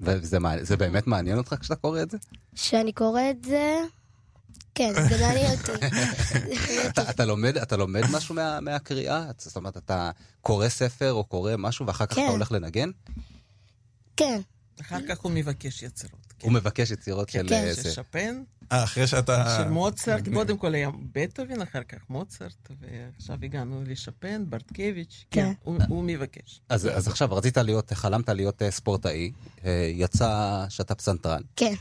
וזה 0.00 0.38
זה 0.60 0.76
באמת 0.76 1.06
מעניין 1.06 1.38
אותך 1.38 1.54
כשאתה 1.60 1.76
קורא 1.76 2.02
את 2.02 2.10
זה? 2.10 2.18
כשאני 2.54 2.92
קורא 2.92 3.20
את 3.30 3.44
זה, 3.44 3.78
כן, 4.74 4.92
זה 5.08 5.26
מעניין 5.26 5.58
אותי. 5.58 5.86
אתה, 6.88 7.10
אתה, 7.10 7.24
לומד, 7.24 7.56
אתה 7.56 7.76
לומד 7.76 8.02
משהו 8.12 8.34
מה, 8.34 8.60
מהקריאה? 8.60 9.24
זאת 9.38 9.56
אומרת, 9.56 9.76
אתה 9.76 10.10
קורא 10.40 10.68
ספר 10.68 11.12
או 11.12 11.24
קורא 11.24 11.52
משהו 11.58 11.86
ואחר 11.86 12.06
כך 12.06 12.14
כן. 12.14 12.24
אתה 12.24 12.30
הולך 12.30 12.52
לנגן? 12.52 12.90
כן, 14.16 14.40
אחר 14.80 14.98
כך 15.08 15.20
הוא 15.20 15.32
מבקש 15.32 15.82
יצירות. 15.82 16.27
כן. 16.38 16.48
הוא 16.48 16.54
מבקש 16.54 16.90
יצירות 16.90 17.28
של... 17.28 17.46
כן. 17.48 17.54
אה, 17.68 17.74
של. 17.74 17.90
שפן, 17.90 18.42
אה, 18.72 18.84
אחרי 18.84 19.06
שאתה... 19.06 19.56
של 19.58 19.68
מוצרט. 19.70 20.28
קודם 20.34 20.56
כל 20.58 20.74
היה 20.74 20.90
בטהובן, 21.12 21.62
אחר 21.62 21.82
כך 21.82 21.98
מוצרט, 22.10 22.68
ועכשיו 22.80 23.36
הגענו 23.42 23.82
לשפן, 23.86 24.44
ברטקביץ', 24.48 25.24
כן. 25.30 25.40
כן, 25.40 25.52
הוא- 25.88 26.04
מבקש. 26.04 26.60
אז, 26.68 26.88
אז 26.92 27.08
עכשיו 27.08 27.32
רצית 27.32 27.56
להיות, 27.56 27.92
חלמת 27.92 28.28
להיות 28.28 28.62
אה, 28.62 28.70
ספורטאי, 28.70 29.32
אה, 29.64 29.90
יצא 29.94 30.30
שאתה 30.68 30.94
פסנתרן. 30.94 31.42
כן. 31.56 31.74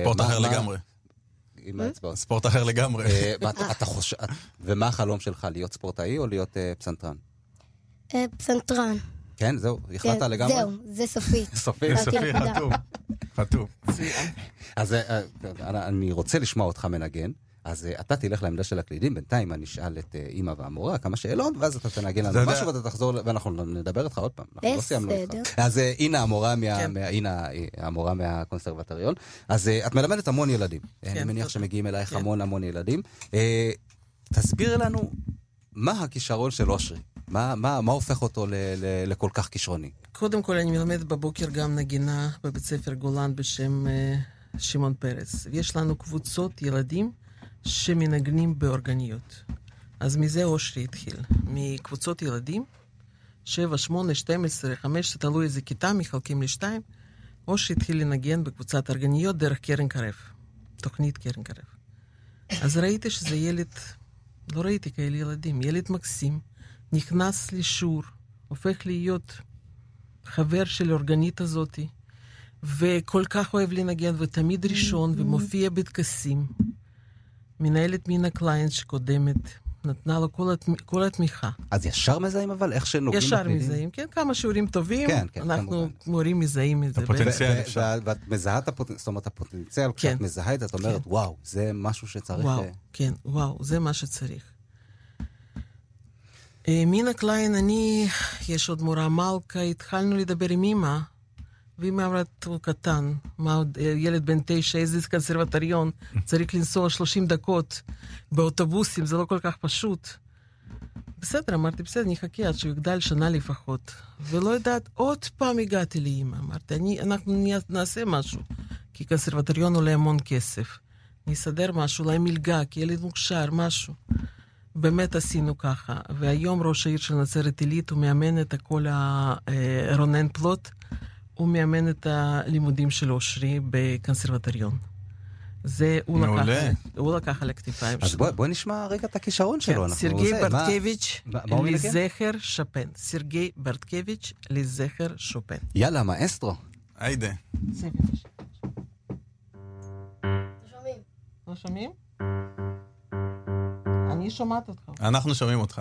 ספורט 0.00 0.20
אחר 0.20 0.38
לגמרי. 0.38 0.76
עם 1.64 1.80
האצבעות. 1.80 2.16
ספורט 2.16 2.46
אחר 2.46 2.64
לגמרי. 2.64 3.04
ואתה- 3.40 3.70
אתה 3.76 3.84
חושב, 3.84 4.16
ומה 4.60 4.86
החלום 4.86 5.20
שלך, 5.20 5.46
להיות 5.52 5.72
ספורטאי 5.72 6.18
או 6.18 6.26
להיות 6.26 6.56
פסנתרן? 6.78 7.16
פסנתרן. 8.38 8.96
כן, 9.42 9.58
זהו, 9.58 9.78
החלטת 9.94 10.20
כן, 10.20 10.30
לגמרי? 10.30 10.54
זהו, 10.54 10.70
זה 10.84 11.06
סופית. 11.06 11.54
סופי. 11.54 11.96
סופי, 11.96 12.10
סופי, 12.10 12.32
נקודה. 12.32 12.54
חתום. 12.54 12.72
חתום. 13.36 13.66
אז 14.76 14.94
אה, 14.94 15.20
אה, 15.60 15.88
אני 15.88 16.12
רוצה 16.12 16.38
לשמוע 16.38 16.66
אותך 16.66 16.84
מנגן. 16.84 17.30
אז 17.64 17.86
אה, 17.86 18.00
אתה 18.00 18.16
תלך 18.16 18.42
לעמדה 18.42 18.64
של 18.64 18.78
הקלידים, 18.78 19.14
בינתיים 19.14 19.52
אני 19.52 19.64
אשאל 19.64 19.98
את 19.98 20.14
אה, 20.14 20.26
אימא 20.28 20.52
והמורה 20.58 20.98
כמה 20.98 21.16
שאלות, 21.16 21.54
ואז 21.58 21.76
אתה 21.76 21.90
תנגן 21.90 22.24
לנו 22.24 22.40
משהו 22.46 22.66
ואתה 22.66 22.82
תחזור, 22.82 23.14
ואנחנו 23.24 23.50
נדבר 23.64 24.04
איתך 24.04 24.18
עוד 24.18 24.30
פעם. 24.30 24.46
אנחנו 24.56 24.76
לא 24.76 24.80
סיימנו 24.80 25.12
איתך. 25.12 25.58
אז 25.58 25.78
אה, 25.78 25.92
הנה 25.98 26.22
המורה, 26.22 26.54
כן. 26.60 26.96
אה, 26.96 27.46
המורה 27.76 28.14
מהקונסרבטוריון. 28.14 29.14
אז 29.48 29.68
אה, 29.68 29.86
את 29.86 29.94
מלמדת 29.94 30.28
המון 30.28 30.50
ילדים. 30.50 30.80
אני 31.02 31.14
כן, 31.14 31.28
מניח 31.28 31.44
תודה. 31.44 31.52
שמגיעים 31.52 31.86
אלייך. 31.86 32.12
המון 32.12 32.40
המון 32.40 32.64
ילדים. 32.64 33.02
אה, 33.34 33.70
תסבירי 34.34 34.76
לנו 34.76 35.10
מה 35.72 35.92
הכישרון 35.92 36.50
של 36.50 36.70
אושרי. 36.70 36.98
מה, 37.32 37.54
מה, 37.54 37.80
מה 37.80 37.92
הופך 37.92 38.22
אותו 38.22 38.46
ל, 38.46 38.54
ל, 38.54 38.84
לכל 39.06 39.28
כך 39.34 39.48
כישרוני? 39.48 39.90
קודם 40.12 40.42
כל, 40.42 40.56
אני 40.56 40.70
מלמד 40.70 41.04
בבוקר 41.04 41.50
גם 41.50 41.74
נגינה 41.74 42.30
בבית 42.44 42.64
ספר 42.64 42.94
גולן 42.94 43.36
בשם 43.36 43.86
אה, 43.86 44.14
שמעון 44.58 44.94
פרס. 44.94 45.46
ויש 45.50 45.76
לנו 45.76 45.96
קבוצות 45.96 46.62
ילדים 46.62 47.12
שמנגנים 47.64 48.58
באורגניות. 48.58 49.44
אז 50.00 50.16
מזה 50.16 50.44
אושרי 50.44 50.84
התחיל. 50.84 51.16
מקבוצות 51.44 52.22
ילדים, 52.22 52.64
7, 53.44 53.78
8, 53.78 54.14
12, 54.14 54.76
15, 54.76 55.20
תלוי 55.20 55.44
איזה 55.44 55.60
כיתה, 55.60 55.92
מחלקים 55.92 56.42
לשתיים. 56.42 56.82
אושרי 57.48 57.76
התחיל 57.76 58.00
לנגן 58.00 58.44
בקבוצת 58.44 58.88
אורגניות 58.88 59.36
דרך 59.36 59.58
קרן 59.58 59.88
קרב. 59.88 60.14
תוכנית 60.76 61.18
קרן 61.18 61.42
קרב. 61.42 61.64
אז 62.62 62.76
ראיתי 62.76 63.10
שזה 63.10 63.36
ילד, 63.36 63.74
לא 64.52 64.60
ראיתי 64.60 64.92
כאלה 64.92 65.16
ילדים, 65.16 65.62
ילד 65.62 65.86
מקסים, 65.90 66.51
נכנס 66.92 67.52
לשיעור, 67.52 68.02
הופך 68.48 68.86
להיות 68.86 69.40
חבר 70.24 70.64
של 70.64 70.90
האורגנית 70.90 71.40
הזאתי, 71.40 71.88
וכל 72.62 73.24
כך 73.30 73.54
אוהב 73.54 73.72
לנגן, 73.72 74.14
ותמיד 74.18 74.66
ראשון, 74.66 75.14
ומופיע 75.16 75.70
בטקסים. 75.70 76.46
מנהלת 77.60 78.08
מינה 78.08 78.30
קליין 78.30 78.70
שקודמת, 78.70 79.36
נתנה 79.84 80.20
לו 80.20 80.32
כל, 80.32 80.52
התמ... 80.52 80.74
כל 80.74 81.04
התמיכה. 81.04 81.50
אז 81.70 81.86
ישר 81.86 82.18
מזהים 82.18 82.50
אבל 82.50 82.72
איך 82.72 82.86
שנוגעים 82.86 83.22
ישר? 83.22 83.48
מזהים, 83.48 83.90
כן, 83.90 84.06
כמה 84.10 84.34
שיעורים 84.34 84.66
טובים, 84.66 85.08
כן, 85.08 85.26
כן, 85.32 85.50
אנחנו 85.50 85.70
כמובן. 85.70 85.88
מורים 86.06 86.38
מזהים 86.38 86.84
את 86.84 86.94
זה. 86.94 87.02
הפוטנציאל. 87.02 87.60
אפשר. 87.60 87.98
ואת 88.04 88.28
מזהה 88.28 88.58
את 88.58 88.68
הפוטנציאל, 88.68 88.98
זאת 88.98 89.06
אומרת, 89.06 89.26
הפוטנציאל, 89.26 89.90
כשאת 89.96 90.18
כן. 90.18 90.24
מזהה 90.24 90.54
את 90.54 90.60
זה, 90.60 90.66
את 90.66 90.74
אומרת, 90.74 91.04
כן. 91.04 91.10
וואו, 91.10 91.36
זה 91.44 91.70
משהו 91.74 92.08
שצריך... 92.08 92.44
וואו, 92.44 92.62
אה, 92.62 92.70
כן, 92.92 93.12
וואו, 93.24 93.58
זה 93.60 93.78
מה 93.78 93.92
שצריך. 93.92 94.51
אה, 96.68 96.84
מינה 96.86 97.12
קליין, 97.12 97.54
אני, 97.54 98.08
יש 98.48 98.68
עוד 98.68 98.82
מורה 98.82 99.08
מלכה, 99.08 99.60
התחלנו 99.60 100.16
לדבר 100.16 100.48
עם 100.50 100.64
אמא, 100.64 100.98
ואמא 101.78 102.06
אמרה, 102.06 102.22
הוא 102.44 102.58
קטן, 102.62 103.12
מה 103.38 103.54
עוד, 103.54 103.78
אה, 103.80 103.94
ילד 103.96 104.26
בן 104.26 104.38
תשע, 104.46 104.78
איזה 104.78 105.08
קונסרבטוריון, 105.08 105.90
צריך 106.24 106.54
לנסוע 106.54 106.90
30 106.90 107.26
דקות 107.26 107.82
באוטובוסים, 108.32 109.06
זה 109.06 109.16
לא 109.16 109.24
כל 109.24 109.38
כך 109.38 109.56
פשוט. 109.56 110.08
בסדר, 111.18 111.54
אמרתי, 111.54 111.82
בסדר, 111.82 112.04
נחכה 112.06 112.48
עד 112.48 112.54
שהוא 112.54 112.72
יגדל 112.72 113.00
שנה 113.00 113.30
לפחות. 113.30 113.94
ולא 114.20 114.50
יודעת, 114.50 114.88
עוד 114.94 115.24
פעם 115.36 115.58
הגעתי 115.58 116.00
לאמא, 116.00 116.36
אמרתי, 116.36 116.74
אני, 116.74 117.00
אנחנו 117.00 117.44
נעשה 117.68 118.04
משהו, 118.04 118.40
כי 118.94 119.04
קונסרבטוריון 119.04 119.74
עולה 119.74 119.94
המון 119.94 120.16
כסף. 120.24 120.78
נסדר 121.26 121.72
משהו, 121.72 122.04
אולי 122.04 122.18
מלגה, 122.18 122.64
כי 122.64 122.80
ילד 122.80 123.00
מוכשר, 123.00 123.50
משהו. 123.50 123.94
באמת 124.74 125.14
עשינו 125.16 125.58
ככה. 125.58 125.96
והיום 126.18 126.62
ראש 126.62 126.86
העיר 126.86 126.98
של 126.98 127.14
נצרת 127.14 127.60
עילית, 127.60 127.90
הוא 127.90 127.98
מאמן 127.98 128.40
את 128.40 128.54
כל 128.62 128.86
ה... 128.86 129.34
אה, 129.48 129.96
רונן 129.96 130.28
פלוט, 130.28 130.68
הוא 131.34 131.48
מאמן 131.48 131.88
את 131.88 132.06
הלימודים 132.10 132.90
של 132.90 133.12
אושרי 133.12 133.60
בקונסרבטוריון. 133.70 134.78
זה 135.64 135.98
הוא 136.06 136.18
מעולה. 136.18 136.42
לקח, 136.68 136.78
הוא 136.96 137.16
לקח 137.16 137.42
על 137.42 137.50
הכתפיים 137.50 137.98
אז 138.02 138.08
שלו. 138.10 138.18
בואי 138.18 138.32
בוא 138.32 138.46
נשמע 138.46 138.86
רגע 138.86 139.06
את 139.08 139.16
הכישרון 139.16 139.60
שלו. 139.60 139.74
כן, 139.74 139.80
אנחנו- 139.80 139.96
סרגי 139.96 140.32
ברטקביץ'? 140.32 141.20
לזכר 141.64 142.30
שופן. 142.38 142.88
סרגי 142.96 143.50
ברטקביץ' 143.56 144.32
לזכר 144.50 145.06
שופן. 145.16 145.56
יאללה, 145.74 146.02
מאסטרו. 146.02 146.54
היידה. 146.98 147.32
לא 151.48 151.54
שומעים? 151.54 151.90
אני 154.22 154.30
שומעת 154.30 154.68
אותך. 154.68 154.82
אנחנו 155.00 155.34
שומעים 155.34 155.60
אותך. 155.60 155.80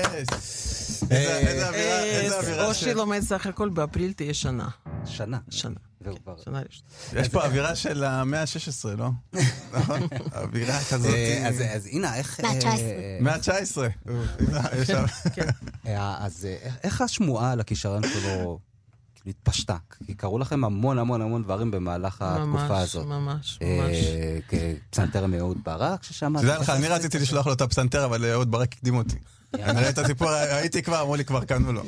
יס. 0.00 1.02
איזה 1.10 1.38
איזה 1.38 1.68
אווירה, 1.68 2.02
איזה 2.04 2.38
אווירה. 2.38 2.66
אושרי 2.66 2.90
של- 2.90 2.96
לומד 2.96 3.20
סך 3.20 3.46
הכל 3.46 3.68
באפריל 3.68 4.12
תהיה 4.12 4.34
שנה. 4.34 4.68
שנה. 5.06 5.38
שנה. 5.50 5.74
ראשונה. 6.26 6.62
יש 7.16 7.28
פה 7.28 7.44
אווירה 7.44 7.74
של 7.74 8.04
המאה 8.04 8.40
ה-16, 8.40 8.88
לא? 8.98 9.08
נכון? 9.72 10.00
אווירה 10.42 10.78
כזאת. 10.90 11.14
אה, 11.14 11.48
אז- 11.48 11.62
אז 11.76 11.86
הנה, 11.86 12.16
איך... 12.16 12.40
אה, 12.40 12.52
מה-19. 12.52 13.22
מאה 13.22 13.34
ה-19. 13.34 14.10
יש 14.78 14.86
שם- 14.88 15.04
אה, 15.86 16.16
אז 16.24 16.44
אה, 16.46 16.56
איך- 16.62 16.76
איך 16.84 17.00
השמועה 17.00 17.52
על 17.52 17.60
הכישרון 17.60 18.02
שלו 18.08 18.58
כאילו 19.22 19.34
התפשטה? 19.38 19.76
כי 20.06 20.14
קרו 20.14 20.38
לכם 20.38 20.64
המון 20.64 20.98
המון 20.98 21.22
המון 21.22 21.42
דברים 21.42 21.70
במהלך 21.70 22.22
התקופה 22.22 22.46
ממש, 22.68 22.70
הזאת. 22.70 23.06
ממש, 23.06 23.58
ממש. 23.62 23.96
אה, 23.96 24.38
כפסנתר 24.90 25.26
מאהוד 25.26 25.58
ברק 25.64 26.02
ששמעתי. 26.02 26.46
תדע 26.46 26.58
לך, 26.58 26.70
אני 26.70 26.88
רציתי 26.88 27.18
לשלוח 27.18 27.46
לו 27.46 27.52
את 27.52 27.60
הפסנתר, 27.60 28.04
אבל 28.04 28.24
אהוד 28.24 28.50
ברק 28.50 28.72
הקדים 28.72 28.94
אותי. 28.94 29.16
אני 29.54 29.80
ראיתי 29.80 29.88
את 29.90 30.04
הסיפור, 30.04 30.28
הייתי 30.30 30.82
כבר, 30.82 31.00
אמרו 31.02 31.16
לי, 31.16 31.24
כבר 31.24 31.44
קנו 31.44 31.72
לו. 31.72 31.82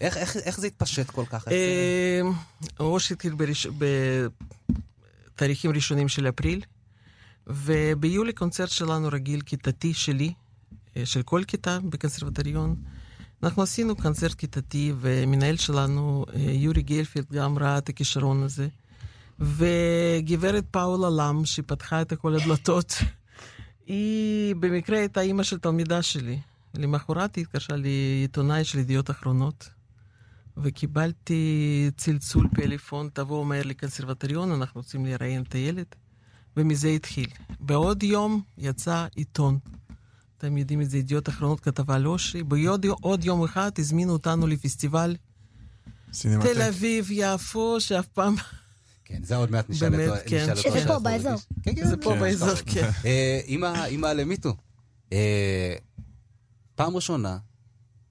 איך- 0.00 0.16
איך 0.16 0.36
איך 0.36 0.60
זה 0.60 0.66
התפשט 0.66 1.10
כל 1.10 1.24
כך? 1.30 1.48
אה, 1.48 2.20
אושרי 2.80 3.14
התחיל 3.14 3.34
בתאריכים 5.34 5.70
ראשונים 5.72 6.08
של 6.08 6.28
אפריל, 6.28 6.60
וביולי 7.46 8.32
קונצרט 8.32 8.68
שלנו 8.68 9.08
רגיל 9.12 9.40
כיתתי 9.40 9.94
שלי, 9.94 10.32
אה, 10.96 11.06
של 11.06 11.22
כל 11.22 11.42
כיתה 11.46 11.78
בקונסרבטוריון, 11.88 12.76
אנחנו 13.42 13.62
עשינו 13.62 13.96
קונצרט 13.96 14.34
כיתתי, 14.34 14.92
ומנהל 15.00 15.56
שלנו, 15.56 16.24
אה, 16.34 16.40
יורי 16.40 16.82
גלפילד, 16.82 17.26
גם 17.32 17.58
ראה 17.58 17.78
את 17.78 17.88
הכישרון 17.88 18.42
הזה. 18.42 18.68
וגברת 19.40 20.64
פאולה 20.70 21.10
לאם, 21.10 21.44
שפתחה 21.44 22.02
את 22.02 22.12
כל 22.12 22.34
הדלתות, 22.34 22.92
היא 23.86 24.54
במקרה 24.54 24.98
הייתה 24.98 25.20
אימא 25.20 25.42
של 25.42 25.58
תלמידה 25.58 26.02
שלי. 26.02 26.38
למחרת 26.74 27.36
היא 27.36 27.42
התקשרה 27.42 27.76
לי 27.76 28.18
עיתונאי 28.22 28.64
של 28.64 28.78
ידיעות 28.78 29.10
אחרונות, 29.10 29.70
וקיבלתי 30.56 31.90
צלצול 31.96 32.48
פלאפון, 32.54 33.08
תבואו 33.12 33.44
מהר 33.44 33.62
לקונסרבטוריון, 33.64 34.52
אנחנו 34.52 34.80
רוצים 34.80 35.06
לראיין 35.06 35.42
את 35.42 35.52
הילד. 35.52 35.86
ומזה 36.56 36.88
התחיל. 36.88 37.26
בעוד 37.60 38.02
יום 38.02 38.42
יצא 38.58 39.06
עיתון. 39.14 39.58
אתם 40.38 40.56
יודעים 40.56 40.80
את 40.80 40.90
זה, 40.90 40.98
ידיעות 40.98 41.28
אחרונות 41.28 41.60
כתבה 41.60 41.94
על 41.94 42.06
אושרי. 42.06 42.42
בעוד 42.42 43.24
יום 43.24 43.44
אחד 43.44 43.70
הזמינו 43.78 44.12
אותנו 44.12 44.46
לפסטיבל 44.46 45.16
סינמטק. 46.12 46.52
תל 46.52 46.62
אביב, 46.62 47.08
יפו, 47.10 47.80
שאף 47.80 48.06
פעם... 48.06 48.34
כן, 49.04 49.22
זה 49.22 49.36
עוד 49.36 49.50
מעט 49.50 49.70
נשאל 49.70 49.90
באמת, 49.90 50.08
אותו. 50.08 50.20
כן. 50.26 50.36
נשאל 50.36 50.56
אותו 50.56 50.78
שזה 50.78 50.88
פה 50.88 50.98
באזור. 50.98 51.36
כן, 51.62 51.74
כן, 51.74 51.86
זה 51.86 51.96
פה 51.96 52.10
כן. 52.14 52.20
באזור, 52.20 52.54
כן. 52.72 52.90
אה, 53.04 53.40
אמא, 53.48 53.86
אמא 53.86 54.06
למיטו, 54.06 54.54
אה, 55.12 55.74
פעם 56.74 56.96
ראשונה 56.96 57.38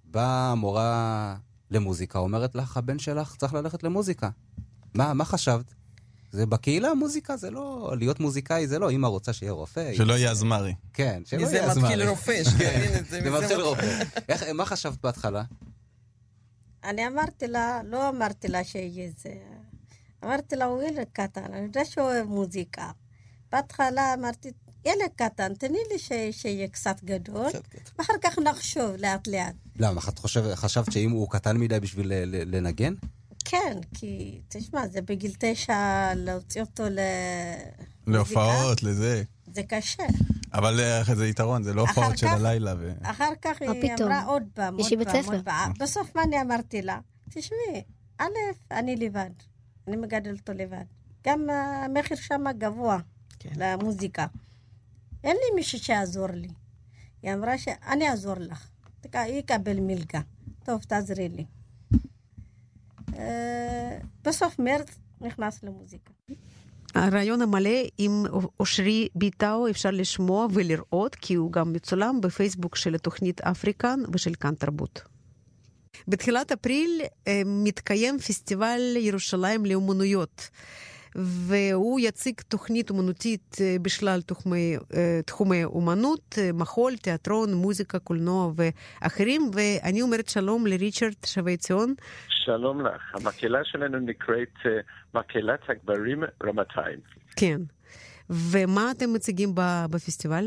באה 0.06 0.56
מורה 0.56 1.36
למוזיקה, 1.72 2.20
אומרת 2.20 2.56
לך, 2.56 2.78
הבן 2.78 3.00
שלך 3.00 3.36
צריך 3.36 3.54
ללכת 3.54 3.84
למוזיקה. 3.84 4.30
מה, 4.94 5.14
מה 5.14 5.26
חשבת? 5.26 5.74
זה 6.36 6.46
בקהילה 6.46 6.94
מוזיקה, 6.94 7.38
זה 7.38 7.52
לא... 7.52 7.94
להיות 7.98 8.20
מוזיקאי 8.20 8.68
זה 8.68 8.80
לא, 8.80 8.92
אמא 8.92 9.08
רוצה 9.08 9.34
שיהיה 9.34 9.52
רופא. 9.52 9.92
שלא 9.96 10.14
יהיה 10.14 10.32
אזמרי. 10.32 10.74
כן, 10.94 11.22
שלא 11.26 11.42
מזה 11.42 11.56
יהיה 11.56 11.68
מתחיל 11.68 11.84
אזמרי. 11.86 12.08
רופא, 12.08 12.44
שתבין 12.44 12.68
את 13.00 13.06
זה. 13.06 13.22
זה 13.24 13.30
מתחיל 13.32 13.40
מתחיל- 13.42 13.62
רופא. 13.62 14.04
מה 14.54 14.66
חשבת 14.66 15.02
בהתחלה? 15.04 15.44
אני 16.84 17.08
אמרתי 17.08 17.48
לה, 17.48 17.82
לא 17.84 18.10
אמרתי 18.10 18.48
לה 18.48 18.64
שיהיה 18.64 19.10
זה. 19.24 19.34
אמרתי 20.24 20.56
לה, 20.56 20.66
הוא 20.66 20.84
ילד 20.84 21.08
קטן, 21.14 21.44
אני 21.54 21.62
יודע 21.62 21.86
שהוא 21.86 22.04
אוהב 22.06 22.28
מוזיקה. 22.28 22.92
בהתחלה 23.52 24.14
אמרתי, 24.14 24.52
ילד 24.86 25.10
קטן, 25.16 25.54
תני 25.54 25.78
לי 25.92 26.00
ש- 26.00 26.12
שיהיה 26.42 26.68
קצת 26.68 27.04
גדול, 27.04 27.48
ואחר 28.00 28.14
כך 28.24 28.40
נחשוב 28.40 28.92
לאט 29.00 29.28
לאט. 29.28 29.56
למה, 29.80 30.02
את 30.10 30.20
חשבת 30.56 30.92
שאם 30.92 31.12
הוא 31.12 31.30
קטן 31.30 31.58
מדי 31.58 31.80
בשביל 31.80 32.08
ל- 32.08 32.24
ל- 32.26 32.56
לנגן? 32.56 32.94
כן, 33.46 33.78
כי, 33.94 34.42
תשמע, 34.50 34.88
זה 34.88 35.02
בגיל 35.02 35.32
תשע 35.40 35.76
להוציא 36.16 36.62
אותו 36.62 36.84
ל... 36.90 37.00
להופעות, 38.08 38.84
לזה. 38.84 39.24
זה 39.54 39.64
קשה. 39.64 40.04
אבל 40.54 40.80
אה, 40.80 41.16
זה 41.16 41.28
יתרון, 41.28 41.64
זה 41.64 41.74
לא 41.74 41.82
הופעות 41.82 42.18
של 42.18 42.28
הלילה. 42.28 42.74
ו- 42.80 42.94
אחר 43.02 43.32
כך 43.42 43.62
היא 43.62 43.70
פתאום? 43.82 44.12
אמרה 44.12 44.24
עוד 44.26 44.44
פעם, 44.54 44.76
עוד 44.78 44.88
פעם. 45.06 45.34
עוד 45.34 45.44
פעם. 45.46 45.72
בסוף 45.80 46.16
מה 46.16 46.24
אני 46.24 46.42
אמרתי 46.42 46.82
לה? 46.82 47.00
תשמעי, 47.30 47.84
א', 48.18 48.26
אני 48.72 48.96
לבד. 48.96 49.30
אני 49.88 49.96
מגדל 49.96 50.36
אותו 50.40 50.54
לבד. 50.54 50.84
גם 51.28 51.50
המחיר 51.50 52.18
שם 52.18 52.44
גבוה 52.58 52.98
כן. 53.40 53.50
למוזיקה. 53.58 54.26
אין 55.24 55.36
לי 55.36 55.56
מישהו 55.56 55.80
שיעזור 55.80 56.28
לי. 56.28 56.48
היא 57.24 57.34
אמרה 57.34 57.58
שאני 57.58 58.10
אעזור 58.10 58.36
לך. 58.38 58.68
תק- 59.02 59.16
היא 59.16 59.34
יקבל 59.40 59.80
מלגה. 59.80 60.22
טוב, 60.64 60.82
תעזרי 60.84 61.30
לי. 61.30 61.46
אה, 63.16 63.98
בסוף 64.24 64.60
מרץ 64.60 64.98
נכנס 65.22 65.64
למוזיקה. 65.64 66.12
הרעיון 66.96 67.42
המלא 67.42 67.80
עם 67.98 68.24
אושרי 68.60 69.08
ביטאו 69.16 69.70
אפשר 69.70 69.92
לשמוע 69.92 70.48
ולראות, 70.54 71.16
כי 71.16 71.34
הוא 71.34 71.52
גם 71.52 71.74
מצולם 71.74 72.22
בפייסבוק 72.22 72.76
של 72.76 72.96
התוכנית 72.96 73.42
אפריקן 73.42 74.00
ושל 74.14 74.34
כאן 74.40 74.56
תרבות. 74.56 75.02
בתחילת 76.08 76.52
אפריל 76.52 77.02
אה, 77.28 77.42
מתקיים 77.46 78.20
פסטיבל 78.20 78.82
ירושלים 78.98 79.66
לאומנויות, 79.66 80.50
והוא 81.16 82.00
יציג 82.00 82.42
תוכנית 82.48 82.90
אומנותית 82.90 83.56
אה, 83.62 83.76
בשלל 83.82 84.22
תחומי, 84.22 84.78
אה, 84.94 85.20
תחומי 85.26 85.64
אומנות, 85.64 86.36
אה, 86.38 86.50
מחול, 86.54 86.96
תיאטרון, 86.96 87.54
מוזיקה, 87.54 88.00
קולנוע 88.00 88.52
ואחרים, 88.56 89.42
ואני 89.54 90.02
אומרת 90.02 90.30
שלום 90.30 90.68
לריצ'רד 90.68 91.14
שבי 91.26 91.58
ציון. 91.58 91.94
שלום 92.30 92.82
לך. 92.82 93.16
המקהלה 93.16 93.60
שלנו 93.64 94.00
נקראת 94.00 94.54
מקהלת 95.14 95.60
הגברים 95.70 96.24
רמתיים. 96.44 97.00
כן. 97.36 97.62
ומה 98.30 98.92
אתם 98.92 99.14
מציגים 99.14 99.50
בפסטיבל? 99.92 100.46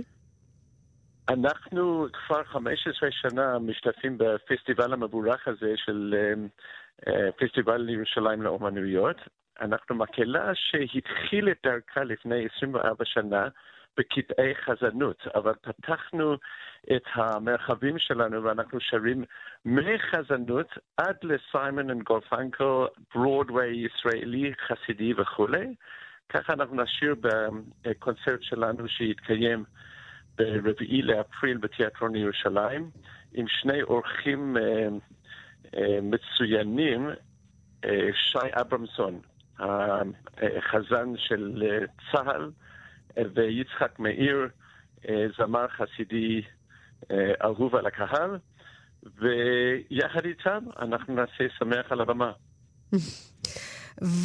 אנחנו 1.29 2.07
כבר 2.13 2.45
15 2.45 3.09
שנה 3.11 3.59
משתתפים 3.59 4.19
בפסטיבל 4.19 4.93
המבורך 4.93 5.49
הזה 5.49 5.73
של 5.77 6.15
פסטיבל 7.39 7.89
ירושלים 7.89 8.43
לאומנויות. 8.43 9.17
אנחנו 9.61 9.95
מקהלה 9.95 10.51
שהתחיל 10.55 11.49
את 11.49 11.59
דרכה 11.63 12.05
לפני 12.05 12.47
24 12.57 13.05
שנה 13.05 13.49
בקטעי 13.97 14.55
חזנות, 14.55 15.27
אבל 15.35 15.53
פתחנו 15.63 16.35
את 16.97 17.03
המרחבים 17.15 17.99
שלנו 17.99 18.45
ואנחנו 18.45 18.81
שרים 18.81 19.25
מחזנות 19.65 20.69
עד 20.97 21.17
לסיימון 21.23 21.91
אנד 21.91 22.03
גולפנקו, 22.03 22.87
ברודוויי 23.15 23.87
ישראלי, 23.87 24.53
חסידי 24.67 25.13
וכולי. 25.17 25.75
ככה 26.29 26.53
אנחנו 26.53 26.83
נשאיר 26.83 27.15
בקונצרט 27.85 28.43
שלנו 28.43 28.89
שיתקיים 28.89 29.65
ברביעי 30.37 31.03
לאפריל 31.03 31.57
בתיאטרון 31.57 32.17
ירושלים, 32.17 32.91
עם 33.33 33.49
שני 33.49 33.83
אורחים 33.83 34.57
אה, 34.57 34.89
אה, 35.77 35.99
מצוינים, 36.03 37.09
אה, 37.85 38.09
שי 38.15 38.49
אברמסון, 38.61 39.21
החזן 39.59 41.13
של 41.17 41.63
אה, 41.67 41.87
צה"ל, 42.13 42.51
אה, 43.19 43.23
ויצחק 43.35 43.99
מאיר, 43.99 44.49
אה, 45.09 45.27
זמר 45.39 45.67
חסידי 45.69 46.43
אה, 47.11 47.33
אהוב 47.45 47.77
על 47.77 47.87
הקהל, 47.87 48.39
ויחד 49.03 50.25
איתם 50.25 50.65
אנחנו 50.79 51.15
נעשה 51.15 51.45
שמח 51.59 51.93
על 51.93 52.01
הבמה. 52.01 52.33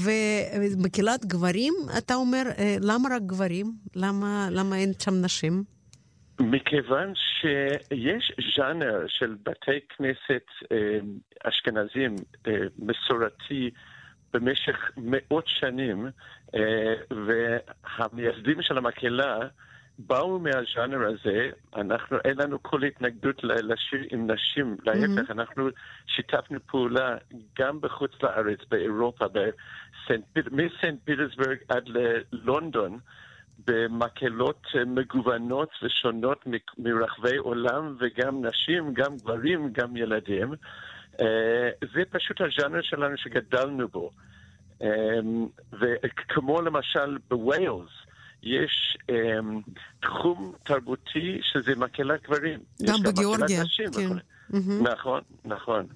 ומקהילת 0.03 1.25
גברים, 1.25 1.73
אתה 1.97 2.15
אומר, 2.15 2.43
למה 2.81 3.09
רק 3.15 3.21
גברים? 3.21 3.65
למה, 3.95 4.47
למה 4.51 4.75
אין 4.75 4.93
שם 4.99 5.11
נשים? 5.21 5.63
מכיוון 6.39 7.13
שיש 7.15 8.31
ז'אנר 8.57 9.05
של 9.07 9.35
בתי 9.43 9.79
כנסת 9.89 10.45
אשכנזים 11.43 12.15
מסורתי 12.79 13.71
במשך 14.33 14.91
מאות 14.97 15.47
שנים, 15.47 16.07
אה, 16.55 16.93
והמייסדים 17.25 18.61
של 18.61 18.77
המקהלה 18.77 19.39
באו 19.99 20.39
מהז'אנר 20.39 21.07
הזה, 21.07 21.49
אנחנו, 21.75 22.17
אין 22.25 22.37
לנו 22.37 22.63
כל 22.63 22.83
התנגדות 22.83 23.43
לשיר 23.43 23.99
עם 24.11 24.31
נשים, 24.31 24.77
להפך, 24.85 25.31
אנחנו 25.31 25.67
שיתפנו 26.07 26.59
פעולה 26.67 27.15
גם 27.59 27.81
בחוץ 27.81 28.11
לארץ, 28.23 28.59
באירופה, 28.69 29.25
בסנט, 29.27 30.25
מסנט 30.51 30.99
פיטרסבורג 31.05 31.57
עד 31.69 31.83
ללונדון. 31.87 32.99
במקהלות 33.67 34.67
מגוונות 34.85 35.69
ושונות 35.83 36.45
מרחבי 36.77 37.37
עולם, 37.37 37.95
וגם 37.99 38.45
נשים, 38.45 38.93
גם 38.93 39.17
גברים, 39.17 39.69
גם 39.73 39.97
ילדים. 39.97 40.53
אה, 41.21 41.69
זה 41.93 42.01
פשוט 42.09 42.41
הז'אנר 42.41 42.81
שלנו 42.81 43.17
שגדלנו 43.17 43.87
בו. 43.87 44.11
אה, 44.81 44.87
וכמו 45.81 46.61
למשל 46.61 47.17
בווילס, 47.29 47.91
יש 48.43 48.97
אה, 49.09 49.39
תחום 50.01 50.53
תרבותי 50.63 51.39
שזה 51.41 51.75
מקהלת 51.75 52.23
גברים. 52.23 52.59
גם 52.87 52.99
בגיאורגיה, 53.05 53.63
נשים 53.63 53.91
כן. 53.93 54.09
מהמם. 54.49 54.87
נכון, 54.87 55.21
נכון. 55.45 55.87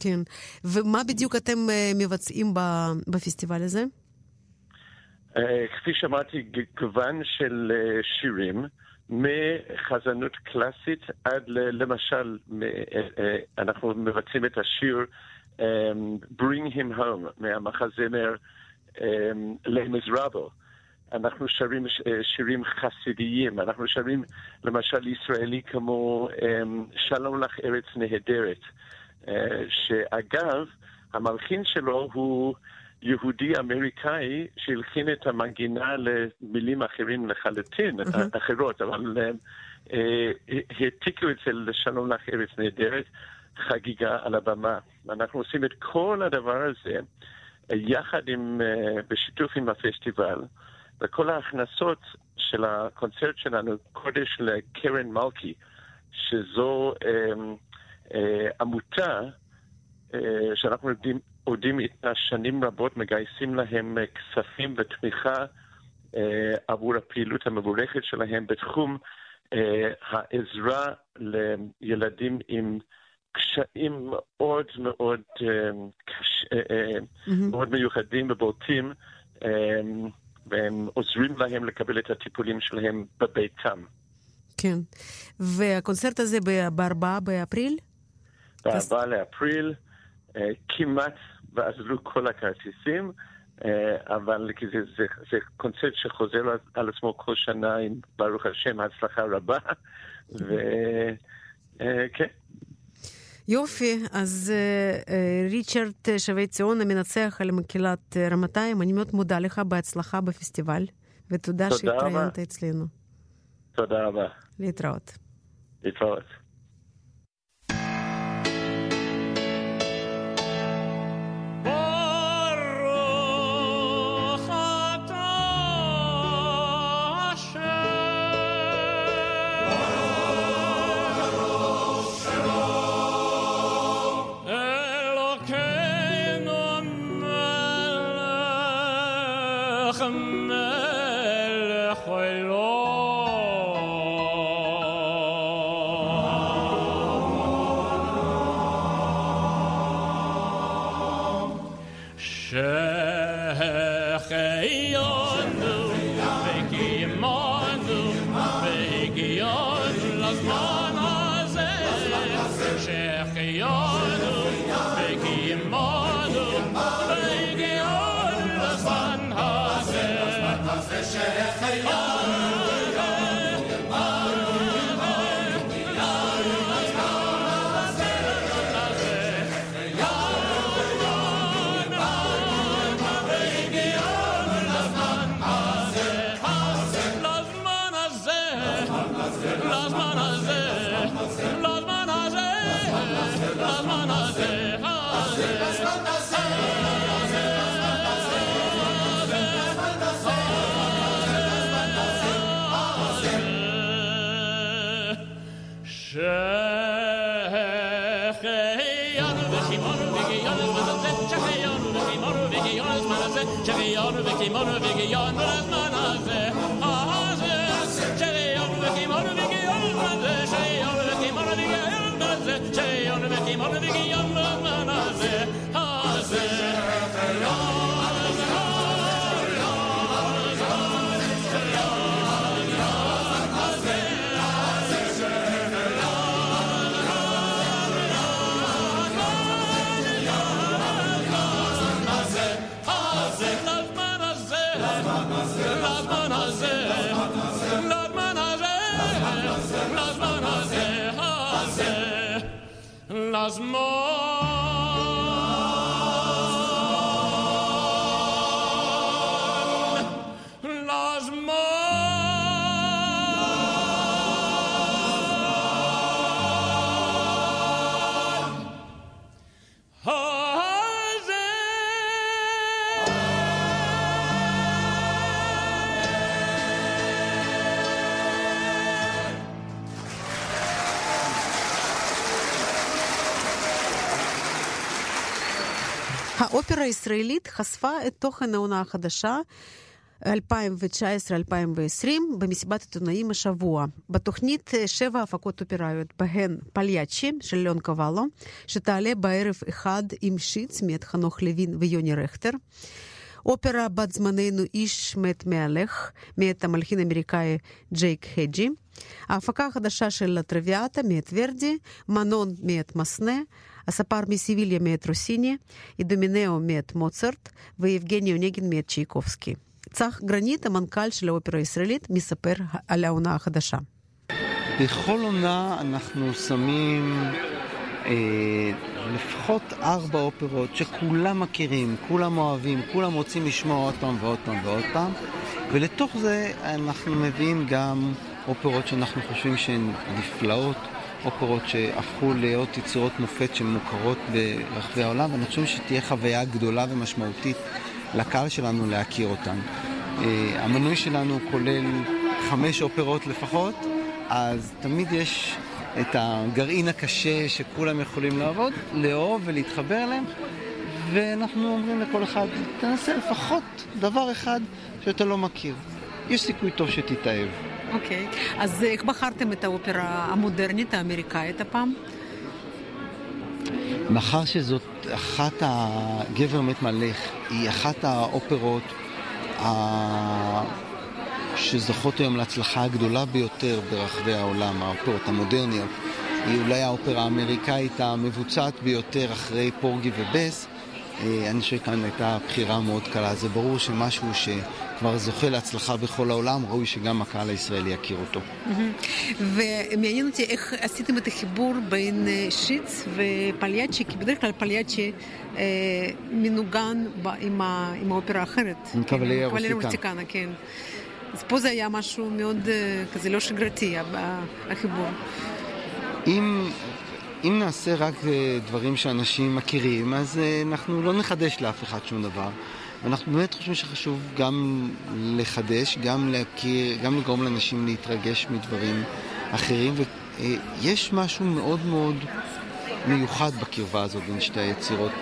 כן. 0.00 0.20
ומה 0.64 1.04
בדיוק 1.08 1.36
אתם 1.36 1.58
אה, 1.70 1.92
מבצעים 1.94 2.54
ב- 2.54 2.92
בפסטיבל 3.08 3.62
הזה? 3.62 3.84
אה, 5.36 5.66
כפי 5.76 5.90
שאמרתי, 5.94 6.46
גוון 6.80 7.20
של 7.24 7.72
אה, 7.74 8.00
שירים, 8.02 8.64
מחזנות 9.12 10.36
קלאסית 10.36 11.00
עד 11.24 11.42
ל- 11.46 11.82
למשל, 11.82 12.38
אה, 12.62 12.68
אה, 13.18 13.36
אנחנו 13.58 13.94
מבצעים 13.94 14.44
את 14.44 14.58
השיר 14.58 14.98
אה, 15.60 15.92
Bring 16.38 16.74
Him 16.74 16.98
Home 16.98 17.30
מהמחזמר 17.38 18.34
למז 19.66 20.02
רבו. 20.08 20.50
אנחנו 21.12 21.48
שרים 21.48 21.86
אה, 21.86 22.22
שירים 22.22 22.62
חסידיים, 22.64 23.60
אנחנו 23.60 23.88
שרים 23.88 24.22
למשל 24.64 25.06
ישראלי 25.08 25.62
כמו 25.62 26.28
אה, 26.42 26.62
שלום 26.96 27.40
לך 27.40 27.60
ארץ 27.64 27.84
נהדרת, 27.96 28.60
שאגב, 29.68 30.66
המלחין 31.12 31.64
שלו 31.64 32.08
הוא 32.12 32.54
יהודי 33.02 33.52
אמריקאי 33.58 34.46
שהלחין 34.56 35.12
את 35.12 35.26
המנגינה 35.26 35.96
למילים 35.96 36.82
אחרים 36.82 37.28
לחלוטין, 37.28 37.96
אחרות, 38.36 38.82
אבל 38.82 39.16
אה, 39.92 40.32
העתיקו 40.78 41.30
את 41.30 41.36
זה 41.46 41.52
לשלום 41.52 42.12
לך 42.12 42.28
ארץ 42.32 42.48
נהדרת, 42.58 43.04
חגיגה 43.56 44.18
על 44.22 44.34
הבמה. 44.34 44.78
אנחנו 45.10 45.40
עושים 45.40 45.64
את 45.64 45.72
כל 45.78 46.22
הדבר 46.22 46.62
הזה 46.62 46.98
יחד 47.70 48.28
עם, 48.28 48.60
בשיתוף 49.08 49.56
עם 49.56 49.68
הפסטיבל, 49.68 50.38
וכל 51.00 51.30
ההכנסות 51.30 51.98
של 52.36 52.64
הקונצרט 52.64 53.36
שלנו, 53.36 53.76
קודש 53.92 54.38
לקרן 54.40 55.06
מלכי, 55.06 55.54
שזו 56.12 56.94
אה, 58.14 58.48
עמותה 58.60 59.20
שאנחנו 60.54 60.88
עובדים, 60.88 61.18
עובדים 61.44 61.80
איתה 61.80 62.12
שנים 62.14 62.64
רבות, 62.64 62.96
מגייסים 62.96 63.54
להם 63.54 63.98
כספים 64.14 64.74
ותמיכה 64.78 65.44
אה, 66.16 66.54
עבור 66.68 66.96
הפעילות 66.96 67.46
המבורכת 67.46 68.04
שלהם 68.04 68.46
בתחום 68.46 68.98
אה, 69.52 69.92
העזרה 70.10 70.92
לילדים 71.80 72.38
עם 72.48 72.78
קשיים 73.32 74.10
מאוד 74.10 74.66
מאוד, 74.78 75.20
אה, 75.42 75.70
קש, 76.04 76.46
אה, 76.52 76.58
אה, 76.70 76.98
mm-hmm. 76.98 77.50
מאוד 77.50 77.70
מיוחדים 77.70 78.30
ובולטים. 78.30 78.92
אה, 79.44 79.80
והם 80.46 80.88
עוזרים 80.94 81.36
להם 81.38 81.64
לקבל 81.64 81.98
את 81.98 82.10
הטיפולים 82.10 82.60
שלהם 82.60 83.04
בביתם. 83.20 83.84
כן. 84.56 84.78
והקונצרט 85.40 86.20
הזה 86.20 86.38
ב-4 86.40 87.20
באפריל? 87.22 87.76
ב-4 88.64 89.06
לאפריל, 89.06 89.66
אה, 89.68 89.91
כמעט 90.68 91.14
ועזבו 91.52 92.04
כל 92.04 92.26
הכרטיסים, 92.26 93.12
אה, 93.64 93.96
אבל 94.16 94.50
זה, 94.72 94.78
זה, 94.96 95.06
זה 95.30 95.38
קונצרט 95.56 95.92
שחוזר 95.94 96.42
על 96.74 96.88
עצמו 96.88 97.16
כל 97.16 97.34
שנה 97.34 97.76
עם, 97.76 97.94
ברוך 98.18 98.46
השם, 98.46 98.80
הצלחה 98.80 99.22
רבה, 99.22 99.58
וכן. 100.32 102.26
יופי, 103.48 103.98
אז 104.12 104.52
אה, 104.54 105.46
ריצ'רד 105.50 106.18
שבי 106.18 106.46
ציון, 106.46 106.80
המנצח 106.80 107.38
על 107.40 107.50
מקהלת 107.50 108.16
רמתיים, 108.30 108.82
אני 108.82 108.92
מאוד 108.92 109.08
מודה 109.12 109.38
לך, 109.38 109.58
בהצלחה 109.58 110.20
בפסטיבל, 110.20 110.86
ותודה 111.30 111.70
שהתראיינת 111.70 112.38
אצלנו. 112.38 112.84
תודה 113.72 114.06
רבה. 114.06 114.28
להתראות. 114.58 115.18
להתראות. 115.84 116.41
האופרה 286.52 286.82
הישראלית 286.82 287.48
חשפה 287.48 287.90
את 288.06 288.14
תוכן 288.18 288.54
העונה 288.54 288.80
החדשה 288.80 289.38
2019-2020 290.24 290.26
במסיבת 292.38 292.82
עיתונאים 292.82 293.30
השבוע. 293.30 293.84
בתוכנית 294.10 294.70
שבע 294.86 295.22
הפקות 295.22 295.60
אופראיות, 295.60 296.06
בהן 296.18 296.56
פליאצ'י 296.72 297.32
של 297.40 297.56
ליאון 297.56 297.80
קוואלו, 297.80 298.24
שתעלה 298.66 299.14
בערב 299.14 299.56
אחד 299.68 300.02
עם 300.20 300.38
שיץ 300.38 300.82
מאת 300.82 301.04
חנוך 301.04 301.42
לוין 301.42 301.76
ויוני 301.78 302.14
רכטר. 302.14 302.50
אופרה 303.46 303.88
בת 303.88 304.12
זמננו 304.12 304.62
איש 304.74 305.16
מת 305.16 305.46
מהלך, 305.46 306.10
מאת 306.38 306.64
המלחין 306.64 306.98
האמריקאי 306.98 307.58
ג'ייק 307.92 308.26
הג'י. 308.36 308.68
ההפקה 309.28 309.66
החדשה 309.66 310.10
של 310.10 310.38
הטרוויאטה 310.38 311.02
מאת 311.02 311.30
ורדי, 311.32 311.78
מנון 312.08 312.54
מאת 312.62 312.96
מסנה, 312.96 313.40
הספר 313.88 314.20
מסיביליה 314.28 314.78
מאת 314.78 315.08
רוסיני, 315.08 315.56
אידומינאו 315.98 316.60
מאת 316.60 316.94
מוצרט 316.94 317.48
ויבגני 317.78 318.32
אונגין 318.32 318.70
מאת 318.70 318.88
צ'ייקובסקי. 318.88 319.54
צח 319.92 320.20
גרנית, 320.24 320.66
המנכ"ל 320.66 321.10
של 321.10 321.28
האופרה 321.28 321.58
הישראלית, 321.58 322.10
מספר 322.10 322.54
על 322.88 323.04
העונה 323.04 323.34
החדשה. 323.34 323.78
בכל 324.80 325.20
עונה 325.22 325.76
אנחנו 325.80 326.34
שמים 326.34 327.14
אה, 328.06 328.72
לפחות 329.14 329.62
ארבע 329.82 330.20
אופרות 330.20 330.76
שכולם 330.76 331.40
מכירים, 331.40 331.96
כולם 332.08 332.38
אוהבים, 332.38 332.80
כולם 332.92 333.12
רוצים 333.12 333.46
לשמוע 333.46 333.76
עוד 333.76 333.94
פעם 334.00 334.16
ועוד 334.20 334.38
פעם 334.44 334.56
ועוד 334.64 334.84
פעם, 334.92 335.12
ולתוך 335.72 336.16
זה 336.20 336.52
אנחנו 336.62 337.14
מביאים 337.14 337.66
גם 337.70 338.12
אופרות 338.48 338.86
שאנחנו 338.86 339.22
חושבים 339.28 339.56
שהן 339.56 339.92
נפלאות, 340.18 340.76
אופרות 341.24 341.62
שהפכו 341.66 342.34
להיות 342.34 342.78
יצירות 342.78 343.12
מופת 343.18 343.54
שמוכרות 343.54 344.18
ברחבי 344.32 345.02
העולם, 345.02 345.32
ואני 345.32 345.46
חושב 345.46 345.66
שתהיה 345.66 346.00
חוויה 346.00 346.44
גדולה 346.44 346.86
ומשמעותית 346.90 347.56
לקהל 348.14 348.48
שלנו 348.48 348.90
להכיר 348.90 349.28
אותן. 349.28 349.58
אה, 350.18 350.64
המנוי 350.64 350.96
שלנו 350.96 351.38
כולל 351.50 351.84
חמש 352.50 352.82
אופרות 352.82 353.26
לפחות, 353.26 353.74
אז 354.28 354.72
תמיד 354.80 355.12
יש 355.12 355.56
את 356.00 356.06
הגרעין 356.14 356.88
הקשה 356.88 357.48
שכולם 357.48 358.00
יכולים 358.00 358.38
לעבוד, 358.38 358.72
לאהוב 358.92 359.42
ולהתחבר 359.44 360.04
אליהם, 360.04 360.24
ואנחנו 361.12 361.72
אומרים 361.72 362.00
לכל 362.00 362.22
אחד, 362.22 362.46
תנסה 362.80 363.16
לפחות 363.16 363.62
דבר 364.00 364.32
אחד 364.32 364.60
שאתה 365.04 365.24
לא 365.24 365.38
מכיר. 365.38 365.74
יש 366.28 366.42
סיכוי 366.42 366.70
טוב 366.70 366.90
שתתאהב. 366.90 367.48
אוקיי. 367.94 368.28
אז 368.58 368.84
איך 368.84 369.04
בחרתם 369.04 369.52
את 369.52 369.64
האופרה 369.64 370.26
המודרנית 370.30 370.94
האמריקאית 370.94 371.60
הפעם? 371.60 371.94
מאחר 374.10 374.44
שזאת 374.44 374.82
אחת, 375.14 375.52
הגבר 375.60 376.60
מת 376.60 376.82
מלך, 376.82 377.16
היא 377.50 377.68
אחת 377.68 378.04
האופרות 378.04 378.82
שזוכות 381.56 382.20
היום 382.20 382.36
להצלחה 382.36 382.84
הגדולה 382.84 383.24
ביותר 383.24 383.80
ברחבי 383.90 384.34
העולם, 384.34 384.82
האופרות 384.82 385.22
המודרניות. 385.28 385.88
היא 386.46 386.60
אולי 386.60 386.82
האופרה 386.82 387.22
האמריקאית 387.22 388.00
המבוצעת 388.00 388.74
ביותר 388.82 389.32
אחרי 389.32 389.70
פורגי 389.80 390.10
ובס. 390.18 390.66
אה, 391.20 391.50
אני 391.50 391.60
חושב 391.60 391.76
שכאן 391.76 392.04
הייתה 392.04 392.38
בחירה 392.46 392.80
מאוד 392.80 393.02
קלה. 393.12 393.34
זה 393.34 393.48
ברור 393.48 393.78
שמשהו 393.78 394.34
שכבר 394.96 395.18
זוכה 395.18 395.48
להצלחה 395.48 395.96
בכל 395.96 396.30
העולם, 396.30 396.66
ראוי 396.68 396.86
שגם 396.86 397.22
הקהל 397.22 397.50
הישראלי 397.50 397.90
יכיר 397.90 398.16
אותו. 398.20 398.40
ומעניין 399.40 400.26
אותי 400.26 400.44
איך 400.44 400.74
עשיתם 400.80 401.16
את 401.16 401.26
החיבור 401.26 401.74
בין 401.88 402.28
אה, 402.28 402.46
שיץ 402.50 403.04
ופליאצ'י, 403.14 404.04
כי 404.04 404.16
בדרך 404.16 404.40
כלל 404.40 404.52
פליאצ'י 404.58 405.12
אה, 405.56 405.62
מנוגן 406.30 407.04
עם 407.40 407.60
האופרה 408.12 408.40
האחרת. 408.40 408.76
עם 408.94 409.04
קבליה 409.04 409.48
רוסטיקנה. 409.72 410.22
כן. 410.28 410.48
אז 411.32 411.42
פה 411.42 411.58
זה 411.58 411.70
היה 411.70 411.88
משהו 411.88 412.30
מאוד 412.30 412.68
כזה 413.14 413.30
לא 413.30 413.40
שגרתי, 413.40 413.96
החיבור. 414.70 415.06
אם 416.26 416.70
אם 417.44 417.58
נעשה 417.58 417.94
רק 417.94 418.14
אה, 418.26 418.58
דברים 418.66 418.96
שאנשים 418.96 419.56
מכירים, 419.56 420.14
אז 420.14 420.38
אה, 420.38 420.62
אנחנו 420.62 421.02
לא 421.02 421.12
נחדש 421.12 421.56
לאף 421.60 421.82
אחד 421.82 421.98
שום 422.04 422.22
דבר. 422.22 422.48
ואנחנו 423.04 423.32
באמת 423.32 423.54
חושבים 423.54 423.74
שחשוב 423.74 424.20
גם 424.36 424.88
לחדש, 425.16 425.98
גם 425.98 426.32
להכיר, 426.32 426.98
גם 427.02 427.18
לגרום 427.18 427.42
לאנשים 427.42 427.86
להתרגש 427.86 428.46
מדברים 428.50 429.02
אחרים. 429.50 429.94
ויש 430.40 431.12
משהו 431.12 431.44
מאוד 431.44 431.86
מאוד 431.86 432.16
מיוחד 433.06 433.50
בקרבה 433.60 434.02
הזאת 434.02 434.22
בין 434.22 434.40
שתי 434.40 434.60
היצירות. 434.60 435.12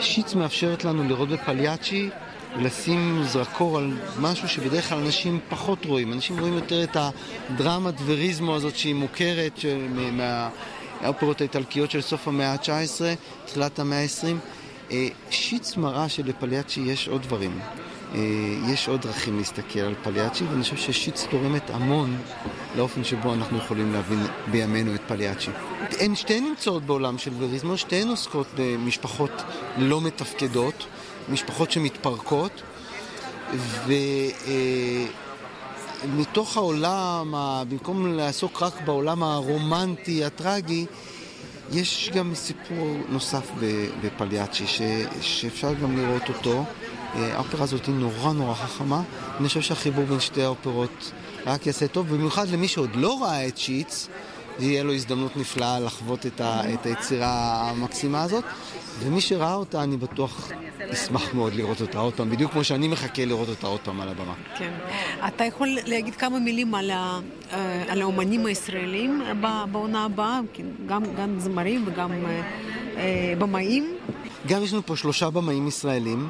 שיץ 0.00 0.34
מאפשרת 0.34 0.84
לנו 0.84 1.04
לראות 1.04 1.28
בפליאצ'י 1.28 2.10
ולשים 2.58 3.22
זרקור 3.24 3.78
על 3.78 3.96
משהו 4.20 4.48
שבדרך 4.48 4.88
כלל 4.88 4.98
אנשים 4.98 5.40
פחות 5.48 5.84
רואים. 5.84 6.12
אנשים 6.12 6.38
רואים 6.38 6.54
יותר 6.54 6.84
את 6.84 6.96
הדרמה 6.96 7.90
דבריזמו 7.90 8.54
הזאת 8.54 8.76
שהיא 8.76 8.94
מוכרת 8.94 9.56
של, 9.56 9.86
מה, 10.12 10.48
האופרות 11.00 11.40
האיטלקיות 11.40 11.90
של 11.90 12.00
סוף 12.00 12.28
המאה 12.28 12.52
ה-19, 12.52 13.00
תחילת 13.46 13.78
המאה 13.78 14.02
ה-20. 14.02 14.36
שיץ 15.30 15.76
מראה 15.76 16.08
שלפליאצ'י 16.08 16.80
יש 16.80 17.08
עוד 17.08 17.22
דברים. 17.22 17.60
אה, 18.14 18.20
יש 18.68 18.88
עוד 18.88 19.00
דרכים 19.00 19.38
להסתכל 19.38 19.80
על 19.80 19.94
פליאצ'י, 20.02 20.44
ואני 20.44 20.62
חושב 20.62 20.76
ששיץ 20.76 21.26
תורמת 21.30 21.70
המון 21.70 22.16
לאופן 22.76 23.04
שבו 23.04 23.34
אנחנו 23.34 23.58
יכולים 23.58 23.92
להבין 23.92 24.26
בימינו 24.50 24.94
את 24.94 25.00
פליאצ'י. 25.08 25.50
הן 26.00 26.14
שתיהן 26.14 26.44
נמצאות 26.44 26.82
בעולם 26.82 27.18
של 27.18 27.30
וריזמו, 27.38 27.76
שתיהן 27.76 28.08
עוסקות 28.08 28.46
במשפחות 28.56 29.42
לא 29.76 30.00
מתפקדות, 30.00 30.86
משפחות 31.28 31.70
שמתפרקות, 31.70 32.62
ו... 33.54 33.92
אה, 34.46 35.06
העולם, 36.54 37.34
במקום 37.68 38.06
לעסוק 38.06 38.62
רק 38.62 38.80
בעולם 38.84 39.22
הרומנטי, 39.22 40.24
הטרגי, 40.24 40.86
יש 41.72 42.10
גם 42.14 42.34
סיפור 42.34 42.96
נוסף 43.08 43.50
בפליאצ'י 44.02 44.64
שאפשר 45.20 45.74
גם 45.74 45.96
לראות 45.96 46.28
אותו. 46.28 46.64
אה, 47.14 47.34
האופרה 47.34 47.64
הזאת 47.64 47.86
היא 47.86 47.94
נורא 47.94 48.32
נורא 48.32 48.54
חכמה. 48.54 49.02
אני 49.40 49.48
חושב 49.48 49.60
שהחיבור 49.60 50.04
בין 50.04 50.20
שתי 50.20 50.42
האופרות 50.42 51.12
רק 51.46 51.66
יעשה 51.66 51.88
טוב, 51.88 52.08
במיוחד 52.08 52.48
למי 52.48 52.68
שעוד 52.68 52.90
לא 52.94 53.22
ראה 53.22 53.48
את 53.48 53.58
שיץ, 53.58 54.08
יהיה 54.58 54.82
לו 54.82 54.92
הזדמנות 54.92 55.36
נפלאה 55.36 55.80
לחוות 55.80 56.26
את, 56.26 56.40
ה, 56.40 56.74
את 56.74 56.86
היצירה 56.86 57.70
המקסימה 57.70 58.22
הזאת. 58.22 58.44
ומי 58.98 59.20
שראה 59.20 59.54
אותה, 59.54 59.82
אני 59.82 59.96
בטוח 59.96 60.50
אשמח 60.92 61.34
מאוד 61.34 61.54
לראות 61.54 61.80
אותה 61.80 61.98
עוד 61.98 62.14
פעם, 62.14 62.30
בדיוק 62.30 62.52
כמו 62.52 62.64
שאני 62.64 62.88
מחכה 62.88 63.24
לראות 63.24 63.48
אותה 63.48 63.66
עוד 63.66 63.80
פעם 63.80 64.00
על 64.00 64.08
הבמה. 64.08 64.34
כן. 64.58 64.72
אתה 65.28 65.44
יכול 65.44 65.68
להגיד 65.86 66.14
כמה 66.14 66.38
מילים 66.38 66.74
על, 66.74 66.90
ה, 66.90 67.20
אה, 67.52 67.84
על 67.88 68.02
האומנים 68.02 68.46
הישראלים 68.46 69.22
בעונה 69.72 70.04
הבאה, 70.04 70.40
גם, 70.86 71.02
גם 71.16 71.40
זמרים 71.40 71.84
וגם 71.86 72.12
אה, 72.12 72.42
אה, 72.96 73.34
במאים? 73.38 73.94
גם 74.46 74.62
יש 74.62 74.72
לנו 74.72 74.86
פה 74.86 74.96
שלושה 74.96 75.30
במאים 75.30 75.68
ישראלים. 75.68 76.28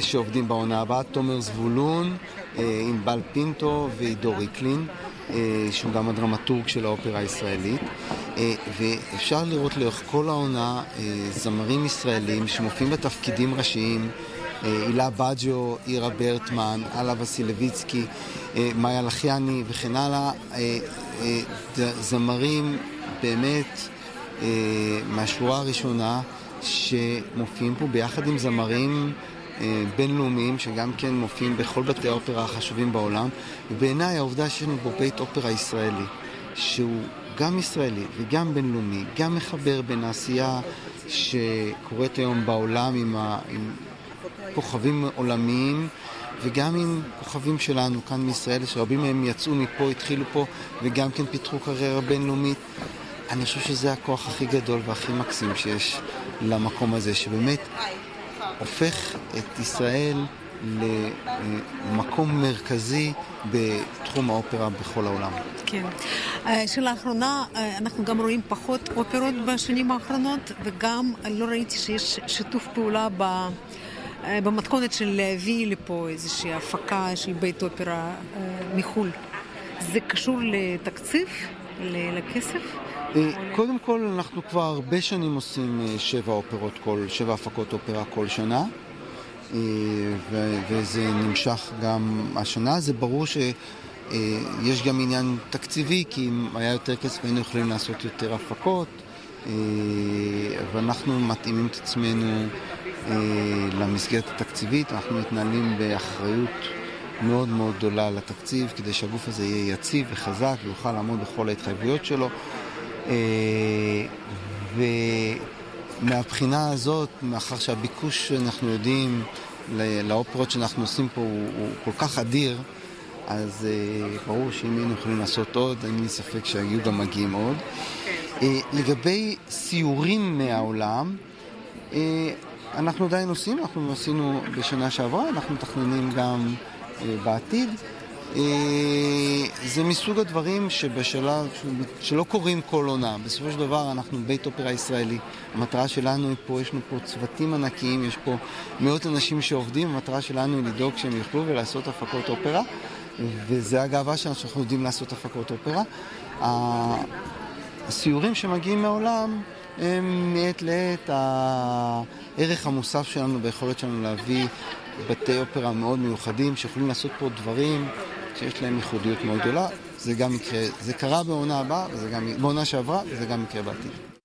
שעובדים 0.00 0.48
בעונה 0.48 0.80
הבאה, 0.80 1.02
תומר 1.02 1.40
זבולון, 1.40 2.16
ענבל 2.58 3.20
פינטו 3.32 3.88
ועידו 3.98 4.34
ריקלין. 4.38 4.86
אה, 5.30 5.68
שהוא 5.70 5.92
גם 5.92 6.08
הדרמטורג 6.08 6.68
של 6.68 6.84
האופרה 6.84 7.18
הישראלית. 7.18 7.80
אה, 8.36 8.54
ואפשר 8.78 9.44
לראות 9.44 9.76
לאורך 9.76 10.02
כל 10.10 10.28
העונה 10.28 10.82
אה, 10.98 11.02
זמרים 11.30 11.86
ישראלים 11.86 12.48
שמופיעים 12.48 12.92
בתפקידים 12.92 13.54
ראשיים. 13.54 14.10
הילה 14.62 15.10
בג'ו, 15.10 15.78
אירה 15.86 16.08
ברטמן, 16.10 16.80
אללה 16.94 17.14
וסילביצקי, 17.18 18.02
מאיה 18.74 19.02
לחיאני 19.02 19.62
וכן 19.68 19.96
הלאה. 19.96 20.30
זמרים 22.00 22.78
באמת 23.22 23.80
מהשורה 25.06 25.58
הראשונה 25.58 26.20
שמופיעים 26.62 27.74
פה 27.78 27.86
ביחד 27.86 28.26
עם 28.26 28.38
זמרים 28.38 29.12
בינלאומיים 29.96 30.58
שגם 30.58 30.92
כן 30.98 31.14
מופיעים 31.14 31.56
בכל 31.56 31.82
בתי 31.82 32.08
האופרה 32.08 32.44
החשובים 32.44 32.92
בעולם 32.92 33.28
ובעיניי 33.70 34.16
העובדה 34.16 34.48
שיש 34.48 34.62
לנו 34.62 34.76
פה 34.82 34.90
בית 34.98 35.20
אופרה 35.20 35.50
ישראלי 35.50 36.04
שהוא 36.54 37.02
גם 37.38 37.58
ישראלי 37.58 38.04
וגם 38.18 38.54
בינלאומי, 38.54 39.04
גם 39.18 39.34
מחבר 39.34 39.82
בין 39.82 40.04
העשייה 40.04 40.60
שקורית 41.08 42.18
היום 42.18 42.46
בעולם 42.46 42.94
עם, 42.94 43.16
ה... 43.16 43.38
עם 43.48 43.70
כוכבים 44.54 45.08
עולמיים 45.14 45.88
וגם 46.42 46.76
עם 46.76 47.02
כוכבים 47.18 47.58
שלנו 47.58 48.04
כאן 48.04 48.20
מישראל, 48.20 48.64
שרבים 48.64 49.00
מהם 49.00 49.24
יצאו 49.24 49.54
מפה, 49.54 49.90
התחילו 49.90 50.24
פה 50.32 50.46
וגם 50.82 51.10
כן 51.10 51.26
פיתחו 51.26 51.58
קריירה 51.58 52.00
בינלאומית. 52.00 52.58
אני 53.30 53.44
חושב 53.44 53.60
שזה 53.60 53.92
הכוח 53.92 54.28
הכי 54.28 54.46
גדול 54.46 54.80
והכי 54.86 55.12
מקסים 55.12 55.56
שיש 55.56 56.00
למקום 56.42 56.94
הזה, 56.94 57.14
שבאמת 57.14 57.60
הופך 58.58 59.16
את 59.38 59.58
ישראל 59.58 60.24
למקום 60.64 62.42
מרכזי 62.42 63.12
בתחום 63.50 64.30
האופרה 64.30 64.70
בכל 64.70 65.06
העולם. 65.06 65.32
כן. 65.66 65.82
אה, 66.46 66.68
שאלה 66.68 66.92
אחרונה, 66.92 67.44
אה, 67.56 67.78
אנחנו 67.78 68.04
גם 68.04 68.20
רואים 68.20 68.40
פחות 68.48 68.88
אופרות 68.96 69.34
בשנים 69.46 69.90
האחרונות, 69.90 70.52
וגם 70.62 71.12
לא 71.30 71.44
ראיתי 71.44 71.78
שיש 71.78 72.20
שיתוף 72.26 72.68
פעולה 72.74 73.08
ב... 73.16 73.22
אה, 73.22 73.48
במתכונת 74.42 74.92
של 74.92 75.08
להביא 75.16 75.66
לפה 75.66 76.08
איזושהי 76.08 76.54
הפקה 76.54 77.16
של 77.16 77.32
בית 77.32 77.62
אופרה 77.62 78.14
מחו"ל. 78.74 79.10
זה 79.80 80.00
קשור 80.00 80.38
לתקציב? 80.42 81.28
לכסף? 81.90 82.76
אה, 83.16 83.32
קודם 83.54 83.78
כל, 83.78 84.00
אנחנו 84.14 84.42
כבר 84.50 84.62
הרבה 84.62 85.00
שנים 85.00 85.34
עושים 85.34 85.80
אה, 85.80 85.98
שבע 85.98 86.32
אופרות 86.32 86.72
כל, 86.84 87.04
שבע 87.08 87.34
הפקות 87.34 87.72
אופרה 87.72 88.04
כל 88.04 88.28
שנה, 88.28 88.64
אה, 89.54 89.58
וזה 90.70 91.10
נמשך 91.10 91.70
גם 91.82 92.26
השנה. 92.36 92.80
זה 92.80 92.92
ברור 92.92 93.26
שיש 93.26 94.82
גם 94.86 95.00
עניין 95.00 95.36
תקציבי, 95.50 96.04
כי 96.10 96.28
אם 96.28 96.56
היה 96.56 96.72
יותר 96.72 96.96
כסף 96.96 97.24
היינו 97.24 97.40
יכולים 97.40 97.68
לעשות 97.70 98.04
יותר 98.04 98.34
הפקות, 98.34 98.88
ואנחנו 100.72 101.20
מתאימים 101.20 101.66
את 101.66 101.76
עצמנו 101.76 102.46
למסגרת 103.78 104.24
התקציבית, 104.28 104.92
אנחנו 104.92 105.18
מתנהלים 105.18 105.78
באחריות 105.78 106.50
מאוד 107.22 107.48
מאוד 107.48 107.74
גדולה 107.76 108.10
לתקציב, 108.10 108.72
כדי 108.76 108.92
שהגוף 108.92 109.28
הזה 109.28 109.44
יהיה 109.44 109.72
יציב 109.74 110.06
וחזק 110.10 110.56
ויוכל 110.64 110.92
לעמוד 110.92 111.20
בכל 111.20 111.48
ההתחייבויות 111.48 112.04
שלו. 112.04 112.28
אה, 113.08 114.06
ומהבחינה 116.02 116.72
הזאת, 116.72 117.08
מאחר 117.22 117.56
שהביקוש 117.56 118.28
שאנחנו 118.28 118.68
יודעים 118.68 119.22
לאופרות 120.04 120.50
שאנחנו 120.50 120.82
עושים 120.82 121.08
פה 121.14 121.20
הוא, 121.20 121.48
הוא 121.58 121.68
כל 121.84 121.90
כך 121.98 122.18
אדיר, 122.18 122.58
אז 123.26 123.66
אה, 123.70 124.16
ברור 124.26 124.50
שאם 124.50 124.76
היינו 124.76 124.94
יכולים 124.94 125.18
לעשות 125.18 125.56
עוד, 125.56 125.78
אין 125.84 126.02
לי 126.02 126.08
ספק 126.08 126.44
שהיו 126.44 126.82
גם 126.84 126.98
מגיעים 126.98 127.32
עוד. 127.32 127.56
אה, 128.42 128.60
לגבי 128.72 129.36
סיורים 129.50 130.38
מהעולם, 130.38 131.16
אנחנו 132.74 133.04
עדיין 133.04 133.28
עושים, 133.28 133.58
אנחנו 133.58 133.92
עשינו 133.92 134.40
בשנה 134.58 134.90
שעברה, 134.90 135.28
אנחנו 135.28 135.54
מתכננים 135.54 136.10
גם 136.12 136.54
בעתיד. 137.24 137.68
אה, 138.34 139.46
זה 139.64 139.84
מסוג 139.84 140.18
הדברים 140.18 140.70
שבשלב, 140.70 141.48
שלא 142.00 142.24
קורים 142.28 142.60
כל 142.70 142.86
עונה. 142.88 143.16
בסופו 143.24 143.50
של 143.50 143.58
דבר 143.58 143.92
אנחנו 143.92 144.18
בית 144.26 144.46
אופרה 144.46 144.72
ישראלי. 144.72 145.18
המטרה 145.54 145.88
שלנו 145.88 146.28
היא 146.28 146.36
פה, 146.46 146.60
יש 146.60 146.72
לנו 146.72 146.80
פה 146.90 146.96
צוותים 147.04 147.54
ענקיים, 147.54 148.04
יש 148.04 148.16
פה 148.24 148.36
מאות 148.80 149.06
אנשים 149.06 149.42
שעובדים, 149.42 149.88
המטרה 149.88 150.20
שלנו 150.20 150.56
היא 150.56 150.64
לדאוג 150.64 150.92
שהם 150.96 151.16
יוכלו 151.16 151.46
ולעשות 151.46 151.88
הפקות 151.88 152.28
אופרה, 152.28 152.62
וזה 153.46 153.82
הגאווה 153.82 154.16
שלנו 154.16 154.34
שאנחנו 154.34 154.60
יודעים 154.60 154.84
לעשות 154.84 155.12
הפקות 155.12 155.50
אופרה. 155.50 155.82
הסיורים 157.88 158.34
שמגיעים 158.34 158.82
מהעולם 158.82 159.40
הם 159.78 160.34
מעת 160.34 160.62
לעת 160.62 161.10
הערך 161.12 162.66
המוסף 162.66 163.08
שלנו 163.08 163.38
ביכולת 163.40 163.78
שלנו 163.78 164.02
להביא 164.02 164.46
בתי 165.10 165.38
אופרה 165.38 165.72
מאוד 165.72 165.98
מיוחדים 165.98 166.56
שיכולים 166.56 166.88
לעשות 166.88 167.10
פה 167.18 167.28
דברים 167.28 167.88
שיש 168.38 168.62
להם 168.62 168.76
ייחודיות 168.76 169.24
מאוד 169.24 169.38
גדולה. 169.38 169.68
זה 169.98 170.14
גם 170.14 170.34
יקרה, 170.34 170.60
זה 170.80 170.92
קרה 170.92 171.22
בעונה 171.22 171.60
הבאה, 171.60 171.86
בעונה 172.40 172.64
שעברה, 172.64 173.02
וזה 173.10 173.26
גם 173.26 173.44
יקרה 173.48 173.62
בעתיד. 173.62 174.15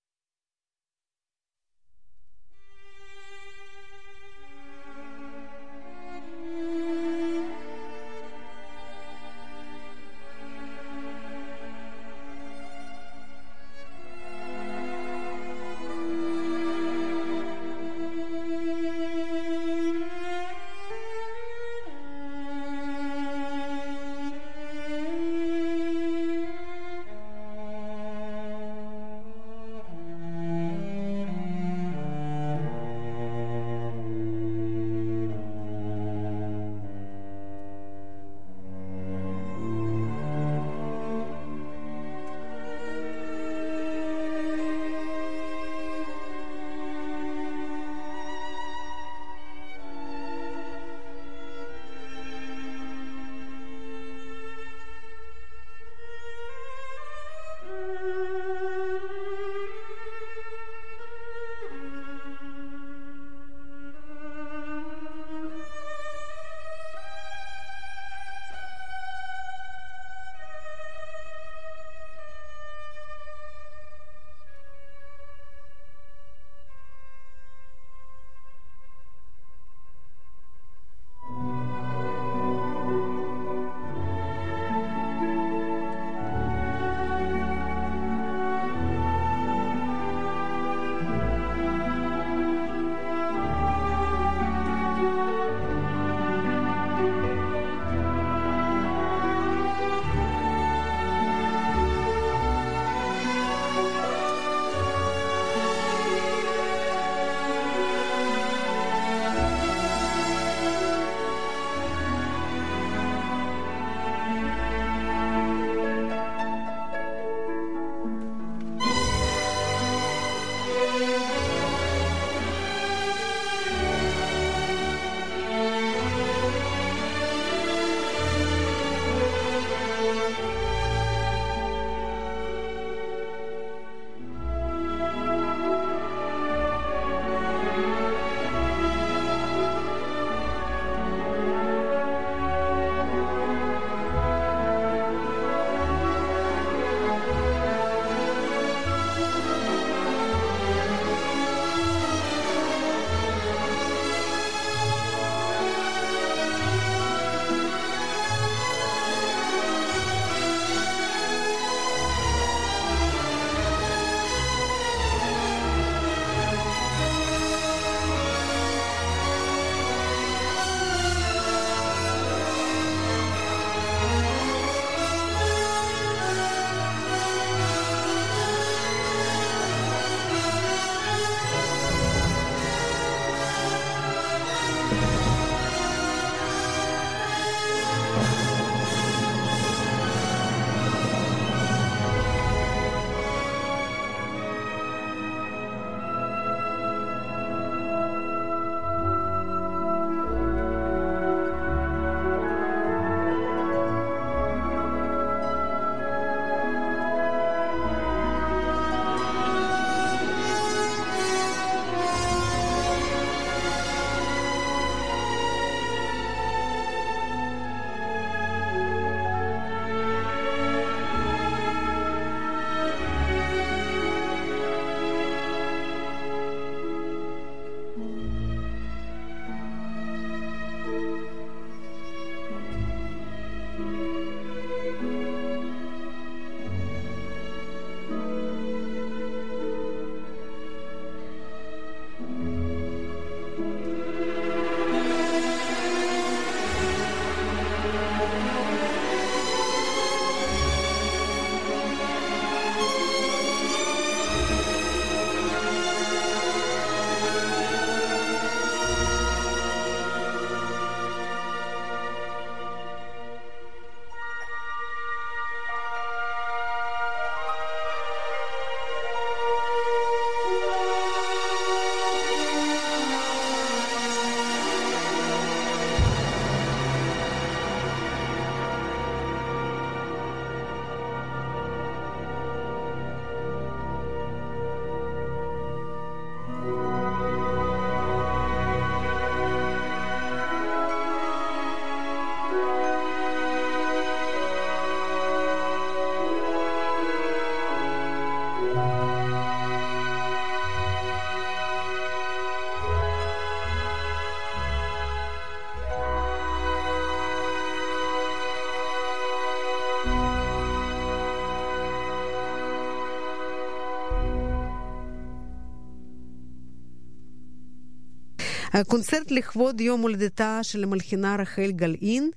הקונצרט 318.73 319.31
לכבוד 319.31 319.81
יום 319.81 320.01
הולדתה 320.01 320.59
של 320.63 320.83
המלחינה 320.83 321.35
רחל 321.39 321.71
גלעין 321.71 322.29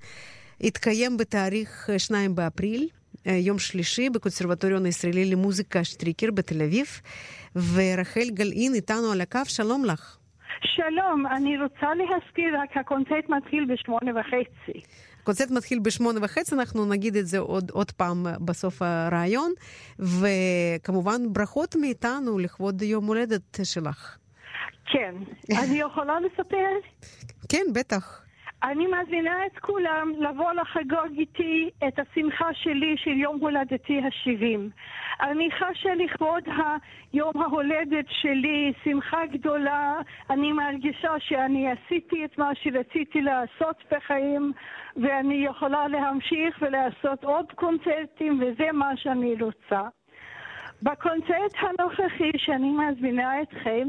התקיים 0.61 1.16
בתאריך 1.16 1.91
2 1.99 2.35
באפריל, 2.35 2.89
יום 3.26 3.59
שלישי, 3.59 4.11
בקונסרבטוריון 4.11 4.85
הישראלי 4.85 5.24
למוזיקה 5.24 5.85
שטריקר 5.85 6.30
בתל 6.30 6.62
אביב, 6.62 6.87
ורחל 7.57 8.30
גלעין 8.30 8.74
איתנו 8.74 9.12
על 9.12 9.20
הקו, 9.20 9.41
שלום 9.45 9.85
לך. 9.85 10.16
שלום, 10.62 11.26
אני 11.26 11.59
רוצה 11.62 11.87
להזכיר 11.95 12.61
רק, 12.62 12.76
הקונצרט 12.76 13.28
מתחיל 13.28 13.66
בשמונה 13.74 14.20
וחצי. 14.20 14.80
הקונצרט 15.22 15.51
מתחיל 15.51 15.78
בשמונה 15.78 16.20
וחצי, 16.22 16.55
אנחנו 16.55 16.87
נגיד 16.87 17.16
את 17.16 17.26
זה 17.26 17.39
עוד, 17.39 17.70
עוד 17.70 17.91
פעם 17.91 18.26
בסוף 18.45 18.82
הרעיון, 18.82 19.53
וכמובן 19.99 21.32
ברכות 21.32 21.76
מאיתנו 21.76 22.39
לכבוד 22.39 22.82
יום 22.82 23.07
הולדת 23.07 23.61
שלך. 23.62 24.16
כן. 24.95 25.14
אני 25.62 25.78
יכולה 25.78 26.20
לספר? 26.20 26.70
כן, 27.49 27.64
בטח. 27.74 28.24
אני 28.62 28.86
מזמינה 28.86 29.47
את 29.47 29.59
כולם 29.59 30.12
לבוא 30.18 30.53
לחגוג 30.53 31.18
איתי 31.18 31.70
את 31.88 31.99
השמחה 31.99 32.49
שלי 32.55 32.95
של 32.97 33.11
יום 33.11 33.40
הולדתי 33.40 33.99
ה-70. 33.99 34.59
אני 35.20 35.49
חשה 35.51 35.95
לכבוד 35.95 36.45
יום 37.12 37.42
ההולדת 37.42 38.05
שלי 38.09 38.72
שמחה 38.84 39.26
גדולה. 39.26 39.95
אני 40.30 40.53
מרגישה 40.53 41.12
שאני 41.18 41.66
עשיתי 41.72 42.24
את 42.24 42.38
מה 42.38 42.51
שרציתי 42.55 43.20
לעשות 43.20 43.76
בחיים, 43.90 44.53
ואני 44.97 45.47
יכולה 45.47 45.88
להמשיך 45.88 46.59
ולעשות 46.62 47.24
עוד 47.24 47.53
קונצרטים, 47.55 48.40
וזה 48.42 48.72
מה 48.72 48.97
שאני 48.97 49.34
רוצה. 49.40 49.82
בקונצרט 50.82 51.55
הנוכחי 51.59 52.30
שאני 52.36 52.70
מזמינה 52.70 53.42
אתכם, 53.42 53.88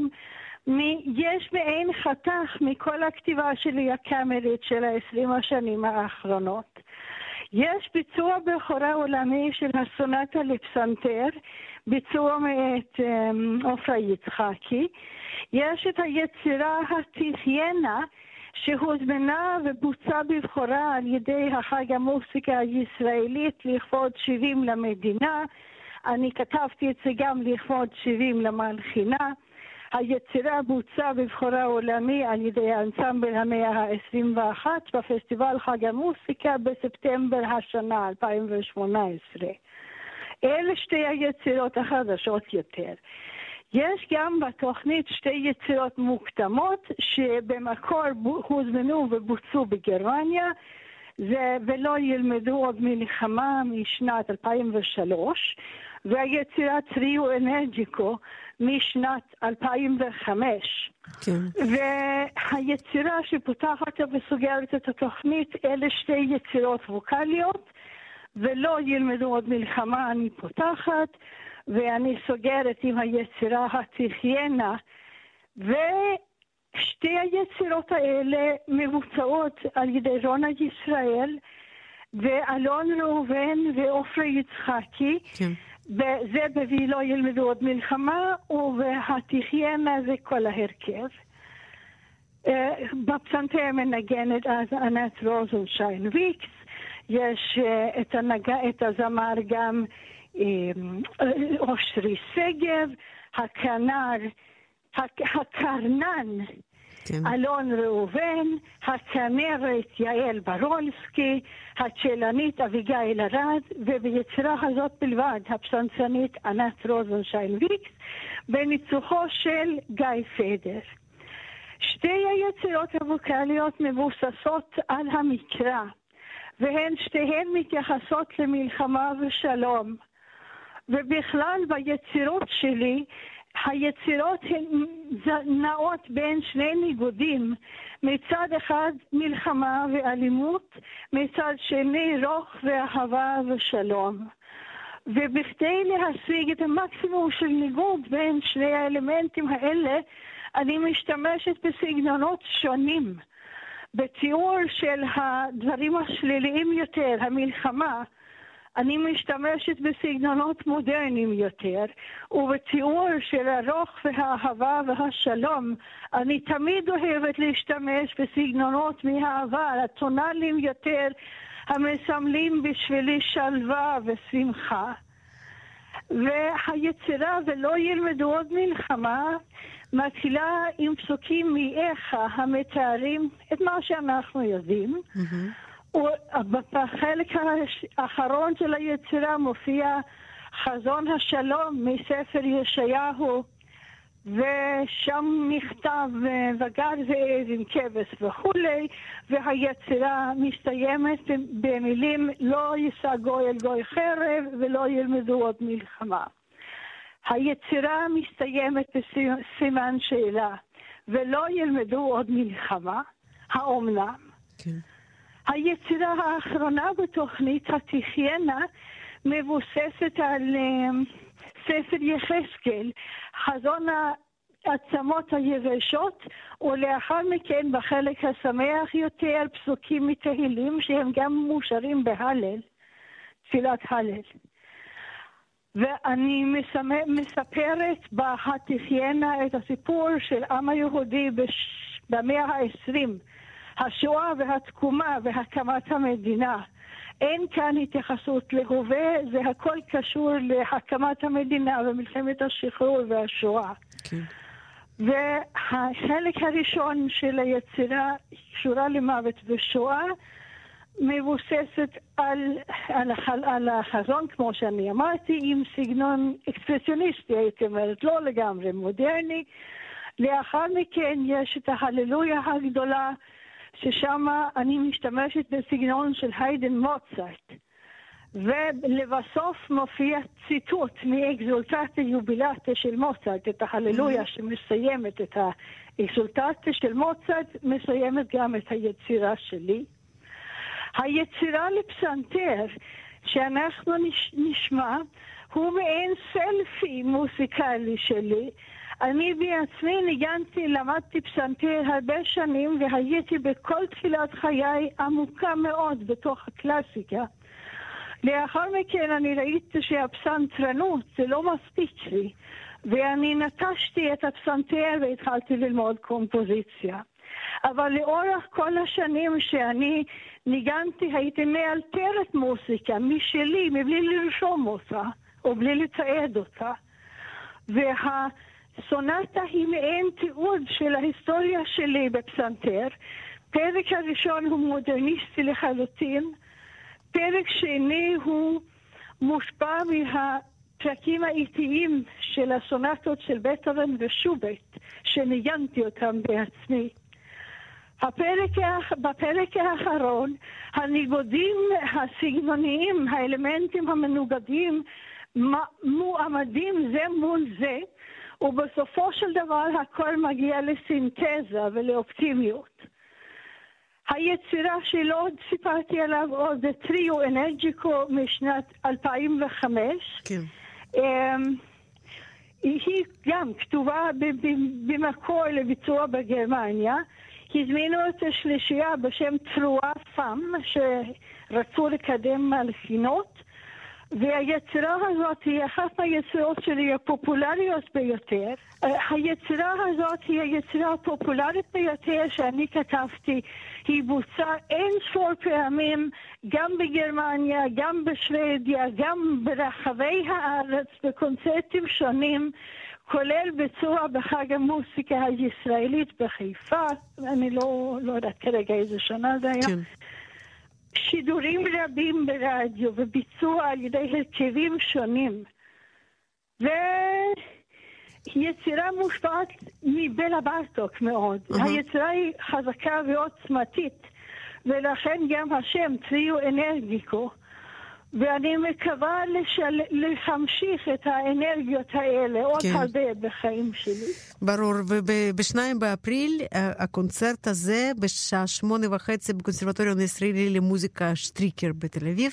יש 1.16 1.52
מעין 1.52 1.92
חתך 1.92 2.56
מכל 2.60 3.02
הכתיבה 3.02 3.56
שלי 3.56 3.92
הקאמרית 3.92 4.62
של 4.62 4.84
העשרים 4.84 5.32
השנים 5.32 5.84
האחרונות. 5.84 6.80
יש 7.52 7.90
ביצוע 7.94 8.36
בכורה 8.46 8.92
עולמי 8.92 9.50
של 9.52 9.70
הסונטה 9.74 10.42
לפסנתר, 10.42 11.26
ביצוע 11.86 12.38
מאת 12.38 13.00
אמ, 13.00 13.58
עופרה 13.64 13.98
יצחקי. 13.98 14.88
יש 15.52 15.86
את 15.88 15.98
היצירה 15.98 16.78
התחיינה 16.90 18.00
שהוזמנה 18.54 19.58
ובוצעה 19.64 20.22
בבכורה 20.22 20.96
על 20.96 21.06
ידי 21.06 21.50
החג 21.52 21.92
המוסיקה 21.92 22.58
הישראלית 22.58 23.58
לכבוד 23.64 24.12
70 24.16 24.64
למדינה. 24.64 25.44
אני 26.06 26.30
כתבתי 26.32 26.90
את 26.90 26.96
זה 27.04 27.10
גם 27.16 27.42
לכבוד 27.42 27.88
70 28.02 28.40
למלחינה. 28.40 29.32
היצירה 29.92 30.62
בוצעה 30.62 31.14
בבחורה 31.14 31.64
עולמי 31.64 32.24
על 32.24 32.40
ידי 32.40 32.72
האנסמבל 32.72 33.34
המאה 33.34 33.68
ה-21 33.68 34.66
בפסטיבל 34.94 35.58
חג 35.58 35.84
המוסיקה 35.84 36.58
בספטמבר 36.58 37.42
השנה, 37.58 38.08
2018. 38.08 39.48
אלה 40.44 40.76
שתי 40.76 41.06
היצירות 41.06 41.78
החדשות 41.78 42.54
יותר. 42.54 42.94
יש 43.72 44.06
גם 44.12 44.40
בתוכנית 44.40 45.06
שתי 45.08 45.42
יצירות 45.44 45.98
מוקדמות 45.98 46.86
שבמקור 47.00 48.02
הוזמנו 48.48 49.08
ובוצעו 49.10 49.66
בגרמניה 49.66 50.50
זה 51.18 51.56
ולא 51.66 51.98
ילמדו 51.98 52.56
עוד 52.56 52.76
מלחמה 52.80 53.62
משנת 53.64 54.30
2003 54.30 55.56
והיצירה 56.04 56.78
טריו 56.94 57.36
אנרג'יקו 57.36 58.18
משנת 58.60 59.34
2005. 59.42 60.90
כן. 61.24 61.64
והיצירה 61.72 63.18
שפותחת 63.22 64.00
וסוגרת 64.12 64.74
את 64.74 64.88
התוכנית, 64.88 65.50
אלה 65.64 65.86
שתי 65.90 66.28
יצירות 66.30 66.80
ווקאליות, 66.88 67.70
ולא 68.36 68.78
ילמדו 68.80 69.26
עוד 69.26 69.48
מלחמה, 69.48 70.10
אני 70.10 70.30
פותחת, 70.30 71.08
ואני 71.68 72.18
סוגרת 72.26 72.76
עם 72.82 72.98
היצירה 72.98 73.66
התחיינה, 73.72 74.76
ושתי 76.76 77.18
היצירות 77.18 77.92
האלה 77.92 78.54
מבוצעות 78.68 79.60
על 79.74 79.96
ידי 79.96 80.18
רונה 80.24 80.48
ישראל, 80.50 81.38
ואלון 82.14 83.00
ראובן 83.00 83.58
ועופרה 83.76 84.24
יצחקי. 84.24 85.18
כן. 85.38 85.52
וזה 85.90 86.46
ב"וי 86.54 86.86
לא 86.86 87.02
ילמדו 87.02 87.42
עוד 87.42 87.64
מלחמה", 87.64 88.34
וב"התחיינה" 88.50 89.96
זה 90.06 90.14
כל 90.22 90.46
ההרכב. 90.46 91.06
אה, 92.46 92.74
בפסנתר 93.04 93.72
מנגנת 93.72 94.46
אז 94.46 94.72
ענת 94.72 95.12
רוזנשיין 95.22 96.08
ויקס, 96.12 96.48
יש 97.08 97.58
אה, 97.58 98.00
את, 98.00 98.14
הנג... 98.14 98.50
את 98.50 98.82
הזמר 98.82 99.34
גם 99.46 99.84
אה, 100.38 100.70
אושרי 101.60 102.16
שגב, 102.34 102.88
הכנר, 103.34 104.18
הקרנן 105.34 106.44
כן. 107.08 107.26
אלון 107.26 107.72
ראובן, 107.72 108.46
הצנרת 108.82 110.00
יעל 110.00 110.40
ברולסקי, 110.40 111.40
הצ'לנית 111.78 112.60
אביגיל 112.60 113.20
ארד, 113.20 113.62
וביצירה 113.86 114.54
הזאת 114.62 114.92
בלבד 115.00 115.40
הפסנצנית 115.48 116.36
ענת 116.46 116.86
רוזנשיין 116.86 117.52
ויקס, 117.52 117.90
בניצוחו 118.48 119.22
של 119.28 119.78
גיא 119.90 120.22
פדר. 120.36 120.80
שתי 121.78 122.22
היצירות 122.30 122.88
הווקאליות 123.00 123.80
מבוססות 123.80 124.78
על 124.88 125.06
המקרא, 125.10 125.82
והן 126.60 126.94
שתיהן 126.96 127.46
מתייחסות 127.54 128.38
למלחמה 128.38 129.12
ושלום. 129.20 129.96
ובכלל 130.88 131.60
ביצירות 131.68 132.48
שלי 132.60 133.04
היצירות 133.64 134.40
נעות 135.46 136.10
בין 136.10 136.40
שני 136.42 136.74
ניגודים, 136.74 137.54
מצד 138.02 138.48
אחד 138.56 138.92
מלחמה 139.12 139.86
ואלימות, 139.92 140.78
מצד 141.12 141.54
שני 141.56 142.24
רוך 142.26 142.56
ואהבה 142.62 143.40
ושלום. 143.48 144.26
ובכדי 145.06 145.84
להשיג 145.84 146.50
את 146.50 146.60
המקסימום 146.60 147.30
של 147.30 147.46
ניגוד 147.46 148.00
בין 148.10 148.40
שני 148.42 148.72
האלמנטים 148.72 149.48
האלה, 149.48 149.98
אני 150.54 150.78
משתמשת 150.78 151.66
בסגנונות 151.66 152.44
שונים. 152.60 153.14
בתיאור 153.94 154.56
של 154.68 155.02
הדברים 155.14 155.96
השליליים 155.96 156.72
יותר, 156.72 157.16
המלחמה, 157.20 158.02
אני 158.76 158.96
משתמשת 158.96 159.80
בסגנונות 159.80 160.66
מודרניים 160.66 161.32
יותר, 161.32 161.84
ובתיאור 162.30 163.08
של 163.20 163.48
הרוך 163.48 163.90
והאהבה 164.04 164.80
והשלום, 164.86 165.74
אני 166.14 166.40
תמיד 166.40 166.88
אוהבת 166.88 167.38
להשתמש 167.38 168.14
בסגנונות 168.18 169.04
מהעבר, 169.04 169.74
הטונאליים 169.84 170.58
יותר, 170.58 171.08
המסמלים 171.68 172.62
בשבילי 172.62 173.18
שלווה 173.20 173.98
ושמחה. 174.04 174.92
והיצירה 176.10 177.38
ולא 177.46 177.78
ילמדו 177.78 178.34
עוד 178.34 178.46
מלחמה 178.50 179.22
מתחילה 179.92 180.64
עם 180.78 180.96
פסוקים 180.96 181.54
מאיכה 181.54 182.26
המתארים 182.32 183.28
את 183.52 183.60
מה 183.60 183.76
שאנחנו 183.80 184.42
יודעים. 184.42 185.00
Mm-hmm. 185.16 185.65
בחלק 186.72 187.32
האחרון 187.98 188.52
של 188.58 188.74
היצירה 188.74 189.38
מופיע 189.38 189.98
חזון 190.64 191.08
השלום 191.08 191.84
מספר 191.84 192.44
ישעיהו, 192.44 193.42
ושם 194.26 195.50
נכתב 195.50 196.08
וגר 196.60 196.90
זאב 197.08 197.46
עם 197.48 197.64
כבש 197.64 198.14
וכולי, 198.20 198.88
והיצירה 199.30 200.32
מסתיימת 200.36 201.20
במילים 201.60 202.30
לא 202.40 202.76
יישא 202.76 203.16
גוי 203.16 203.50
אל 203.50 203.58
גוי 203.58 203.84
חרב 203.84 204.44
ולא 204.60 204.88
ילמדו 204.88 205.42
עוד 205.42 205.54
מלחמה. 205.60 206.24
היצירה 207.28 208.06
מסתיימת 208.08 208.96
בסימן 208.96 209.96
שאלה, 210.00 210.54
ולא 211.08 211.46
ילמדו 211.50 212.00
עוד 212.00 212.30
מלחמה, 212.30 213.02
האומנם? 213.50 214.14
כן. 214.58 214.95
היצירה 215.46 216.12
האחרונה 216.12 216.88
בתוכנית, 216.98 217.70
התחיינה, 217.70 218.60
מבוססת 219.24 220.18
על 220.18 220.56
uh, 220.56 221.10
ספר 221.64 221.96
יחזקאל, 222.00 222.90
חזון 223.44 223.86
העצמות 224.64 225.32
היבשות, 225.32 226.22
ולאחר 226.60 227.20
מכן 227.30 227.72
בחלק 227.72 228.24
השמח 228.24 228.94
יותר 228.94 229.42
פסוקים 229.52 230.06
מתהילים 230.06 230.80
שהם 230.80 231.10
גם 231.16 231.46
מאושרים 231.48 232.04
בהלל, 232.04 232.60
תפילת 233.48 233.80
הלל. 233.90 234.20
ואני 235.74 236.44
מספרת 237.06 237.98
בהתחיינה 238.12 239.46
את 239.46 239.54
הסיפור 239.54 240.08
של 240.18 240.44
עם 240.50 240.68
היהודי. 240.68 241.30
במאה 242.10 242.44
ה-20, 242.44 243.10
השואה 243.78 244.32
והתקומה 244.38 245.18
והקמת 245.22 245.92
המדינה. 245.92 246.56
אין 247.20 247.46
כאן 247.50 247.76
התייחסות 247.82 248.52
להווה, 248.52 249.14
זה 249.32 249.38
הכל 249.50 249.78
קשור 249.90 250.30
להקמת 250.40 251.24
המדינה 251.24 251.78
ומלחמת 251.86 252.42
השחרור 252.42 253.00
והשואה. 253.08 253.72
כן. 254.04 254.22
והחלק 254.98 256.42
הראשון 256.42 257.06
של 257.08 257.38
היצירה 257.38 258.12
קשורה 258.54 258.88
למוות 258.88 259.34
ושואה, 259.46 260.04
מבוססת 261.00 261.90
על, 262.16 262.58
על, 262.88 263.10
על, 263.26 263.44
על 263.44 263.68
החזון, 263.68 264.26
כמו 264.28 264.54
שאני 264.54 264.90
אמרתי, 264.90 265.38
עם 265.42 265.62
סגנון 265.76 266.34
אקספרסיוניסטי, 266.48 267.36
הייתי 267.36 267.66
אומרת, 267.66 268.04
לא 268.04 268.22
לגמרי 268.22 268.72
מודרני. 268.72 269.44
לאחר 270.18 270.64
מכן 270.74 271.18
יש 271.26 271.58
את 271.58 271.68
ההללויה 271.68 272.40
הגדולה, 272.46 273.10
ששם 273.80 274.26
אני 274.56 274.78
משתמשת 274.78 275.44
בסגנון 275.50 276.14
של 276.14 276.30
היידן 276.38 276.78
מוצרט. 276.78 277.52
ולבסוף 278.34 279.70
מופיע 279.70 280.18
ציטוט 280.48 280.92
מאקזולטציה 281.04 282.04
יובילטה 282.04 282.72
של 282.74 282.96
מוצרט, 282.96 283.48
את 283.48 283.62
ההללויה 283.62 284.26
שמסיימת 284.26 285.20
את 285.20 285.36
האקזולטציה 285.36 286.72
של 286.72 286.92
מוצרט, 286.92 287.56
מסיימת 287.62 288.34
גם 288.34 288.56
את 288.56 288.70
היצירה 288.70 289.34
שלי. 289.36 289.84
היצירה 290.96 291.68
לפסנתר 291.70 292.66
שאנחנו 293.26 293.92
נשמע 294.32 294.96
הוא 295.52 295.72
מעין 295.72 296.12
סלפי 296.32 297.02
מוסיקלי 297.02 297.96
שלי. 297.96 298.50
אני 299.02 299.34
בעצמי 299.34 300.02
ניגנתי, 300.02 300.68
למדתי 300.68 301.20
פסנתר 301.20 301.82
הרבה 301.94 302.14
שנים 302.24 302.78
והייתי 302.80 303.38
בכל 303.38 303.86
תחילת 303.86 304.34
חיי 304.34 304.90
עמוקה 305.00 305.54
מאוד 305.54 306.06
בתוך 306.06 306.48
הקלאסיקה. 306.48 307.24
לאחר 308.24 308.64
מכן 308.80 309.10
אני 309.10 309.34
ראיתי 309.34 309.82
שהפסנתרנות 309.82 311.04
זה 311.18 311.26
לא 311.26 311.42
מספיק 311.42 312.06
לי, 312.12 312.32
ואני 312.84 313.34
נטשתי 313.34 314.12
את 314.12 314.24
הפסנתר 314.24 314.92
והתחלתי 315.00 315.56
ללמוד 315.56 315.98
קומפוזיציה. 315.98 317.00
אבל 317.64 317.92
לאורך 317.92 318.46
כל 318.50 318.78
השנים 318.78 319.40
שאני 319.40 320.04
ניגנתי 320.46 321.10
הייתי 321.12 321.44
מאלתרת 321.44 322.34
מוסיקה 322.34 322.98
משלי, 322.98 323.70
מבלי 323.70 324.00
לרשום 324.00 324.66
אותה, 324.66 325.02
או 325.44 325.54
בלי 325.54 325.74
לתעד 325.74 326.36
אותה. 326.36 326.72
והסונטה 328.78 329.42
היא 329.42 329.66
מעין 329.66 330.06
תיעוד 330.20 330.62
של 330.68 330.94
ההיסטוריה 330.94 331.60
שלי 331.64 332.08
בפסנתר. 332.10 332.88
פרק 333.50 333.92
הראשון 333.92 334.46
הוא 334.46 334.58
מודרניסטי 334.58 335.42
לחלוטין, 335.42 336.24
פרק 337.12 337.48
שני 337.48 338.14
הוא 338.24 338.60
מושפע 339.20 339.78
מהפרקים 339.84 341.24
האיטיים 341.24 342.02
של 342.20 342.52
הסונטות 342.52 343.20
של 343.20 343.38
בטהובן 343.38 343.90
ושוברט, 343.98 344.78
שניגנתי 345.04 345.84
אותם 345.84 346.22
בעצמי. 346.22 346.88
הפרק, 348.02 348.50
בפרק 348.98 349.56
האחרון, 349.56 350.34
הניגודים 350.74 351.56
הסגנוניים, 351.92 353.08
האלמנטים 353.08 353.88
המנוגדים, 353.88 354.82
מועמדים 355.84 356.92
זה 356.92 357.02
מול 357.20 357.46
זה, 357.58 357.78
ובסופו 358.40 359.12
של 359.12 359.32
דבר 359.32 359.66
הכל 359.82 360.16
מגיע 360.16 360.60
לסינתזה 360.60 361.62
ולאופטימיות. 361.72 362.76
היצירה 364.08 364.74
שלא 364.84 365.22
עוד 365.22 365.32
סיפרתי 365.50 366.00
עליו 366.00 366.28
עוד 366.30 366.60
זה 366.60 366.70
טריו 366.72 367.22
אנרג'יקו 367.22 367.92
משנת 368.08 368.64
2005. 368.86 369.82
כן. 370.24 370.40
Um, 370.94 370.98
היא 372.62 373.04
גם 373.28 373.54
כתובה 373.54 374.10
במקור 374.86 375.44
לביצוע 375.44 376.06
בגרמניה. 376.06 376.96
הזמינו 377.54 377.98
את 378.08 378.22
השלישייה 378.22 378.96
בשם 378.96 379.34
תרועה 379.54 379.92
פאם, 380.14 380.40
שרצו 380.62 381.88
לקדם 381.88 382.50
מלחינות, 382.50 383.42
והיצירה 384.12 384.96
הזאת 385.10 385.42
היא 385.44 385.64
אחת 385.64 385.98
מהיצירות 385.98 386.56
שלי 386.64 386.92
הפופולריות 386.92 387.84
ביותר. 387.94 388.54
היצירה 389.10 389.72
הזאת 389.72 390.18
היא 390.28 390.40
היצירה 390.40 390.92
הפופולרית 390.92 391.64
ביותר 391.74 392.22
שאני 392.28 392.66
כתבתי. 392.68 393.40
היא 393.88 394.02
בוצעה 394.04 394.54
אין 394.70 394.90
ספור 395.10 395.30
פעמים, 395.40 396.10
גם 396.48 396.70
בגרמניה, 396.78 397.60
גם 397.74 398.04
בשוודיה, 398.04 398.84
גם 398.96 399.40
ברחבי 399.44 400.22
הארץ, 400.28 400.86
בקונצרטים 401.04 401.88
שונים. 401.88 402.50
כולל 403.10 403.50
ביצוע 403.56 404.06
בחג 404.12 404.52
המוסיקה 404.52 405.22
הישראלית 405.22 406.08
בחיפה, 406.22 406.86
אני 407.18 407.50
לא, 407.50 407.98
לא 408.02 408.12
יודעת 408.12 408.38
כרגע 408.40 408.74
איזה 408.74 408.98
שנה 408.98 409.38
זה 409.40 409.50
היה. 409.50 409.66
כן. 409.66 409.78
שידורים 410.96 411.60
רבים 411.78 412.26
ברדיו 412.26 412.90
וביצוע 412.96 413.66
על 413.66 413.80
ידי 413.80 414.10
הרכבים 414.12 414.76
שונים. 414.80 415.42
ויצירה 418.34 418.90
מושפעת 418.98 419.48
מבלה 419.82 420.40
ברטוק 420.40 421.00
מאוד. 421.00 421.40
Uh-huh. 421.50 421.62
היצירה 421.64 422.08
היא 422.08 422.32
חזקה 422.40 423.00
ועוצמתית, 423.08 424.06
ולכן 424.66 425.20
גם 425.28 425.52
השם 425.52 425.92
טריו 426.08 426.38
אנרגיקו. 426.38 427.30
ואני 428.12 428.56
מקווה 428.56 429.22
לשל... 429.26 429.80
להמשיך 429.90 430.88
את 430.94 431.06
האנרגיות 431.06 431.86
האלה 431.92 432.44
עוד 432.44 432.62
כן. 432.62 432.72
הרבה 432.74 433.14
בחיים 433.20 433.70
שלי. 433.74 434.12
ברור, 434.42 434.74
ובשניים 434.88 435.78
באפריל 435.78 436.40
הקונצרט 436.54 437.46
הזה 437.46 437.90
בשעה 438.00 438.46
שמונה 438.46 438.94
וחצי 438.94 439.32
בקונסרבטוריון 439.32 439.98
הישראלי 439.98 440.50
למוזיקה 440.50 441.16
שטריקר 441.16 441.70
בתל 441.78 442.08
אביב. 442.08 442.32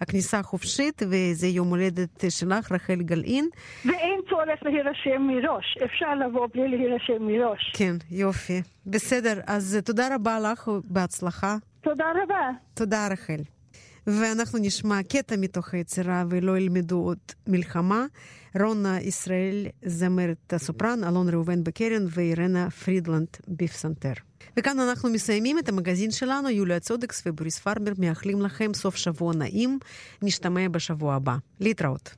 הכניסה 0.00 0.42
חופשית 0.42 1.02
וזה 1.10 1.46
יום 1.46 1.68
הולדת 1.68 2.24
שלך, 2.28 2.72
רחל 2.72 3.02
גלעין. 3.02 3.48
ואין 3.84 4.20
צורך 4.30 4.62
להירשם 4.62 5.22
מראש, 5.22 5.78
אפשר 5.84 6.14
לבוא 6.14 6.46
בלי 6.52 6.68
להירשם 6.68 7.22
מראש. 7.26 7.72
כן, 7.76 7.94
יופי. 8.10 8.62
בסדר, 8.86 9.40
אז 9.46 9.78
תודה 9.84 10.14
רבה 10.14 10.40
לך, 10.40 10.70
בהצלחה. 10.84 11.56
תודה 11.80 12.04
רבה. 12.22 12.50
תודה 12.74 13.08
רחל. 13.12 13.59
ואנחנו 14.06 14.58
נשמע 14.58 15.02
קטע 15.02 15.34
מתוך 15.38 15.74
היצירה 15.74 16.24
ולא 16.28 16.58
ילמדו 16.58 16.96
עוד 16.96 17.18
מלחמה. 17.46 18.06
רונה 18.60 19.00
ישראל 19.00 19.66
זמרת 19.84 20.52
הסופרן, 20.52 21.04
אלון 21.04 21.28
ראובן 21.28 21.64
בקרן 21.64 22.06
ואירנה 22.10 22.70
פרידלנד 22.70 23.28
בפסנתר. 23.48 24.12
וכאן 24.56 24.80
אנחנו 24.80 25.10
מסיימים 25.10 25.58
את 25.58 25.68
המגזין 25.68 26.10
שלנו, 26.10 26.50
יוליה 26.50 26.80
צודקס 26.80 27.22
ובוריס 27.26 27.58
פרבר 27.58 27.92
מאחלים 27.98 28.42
לכם 28.42 28.74
סוף 28.74 28.96
שבוע 28.96 29.34
נעים, 29.34 29.78
נשתמע 30.22 30.68
בשבוע 30.68 31.14
הבא. 31.14 31.36
להתראות. 31.60 32.14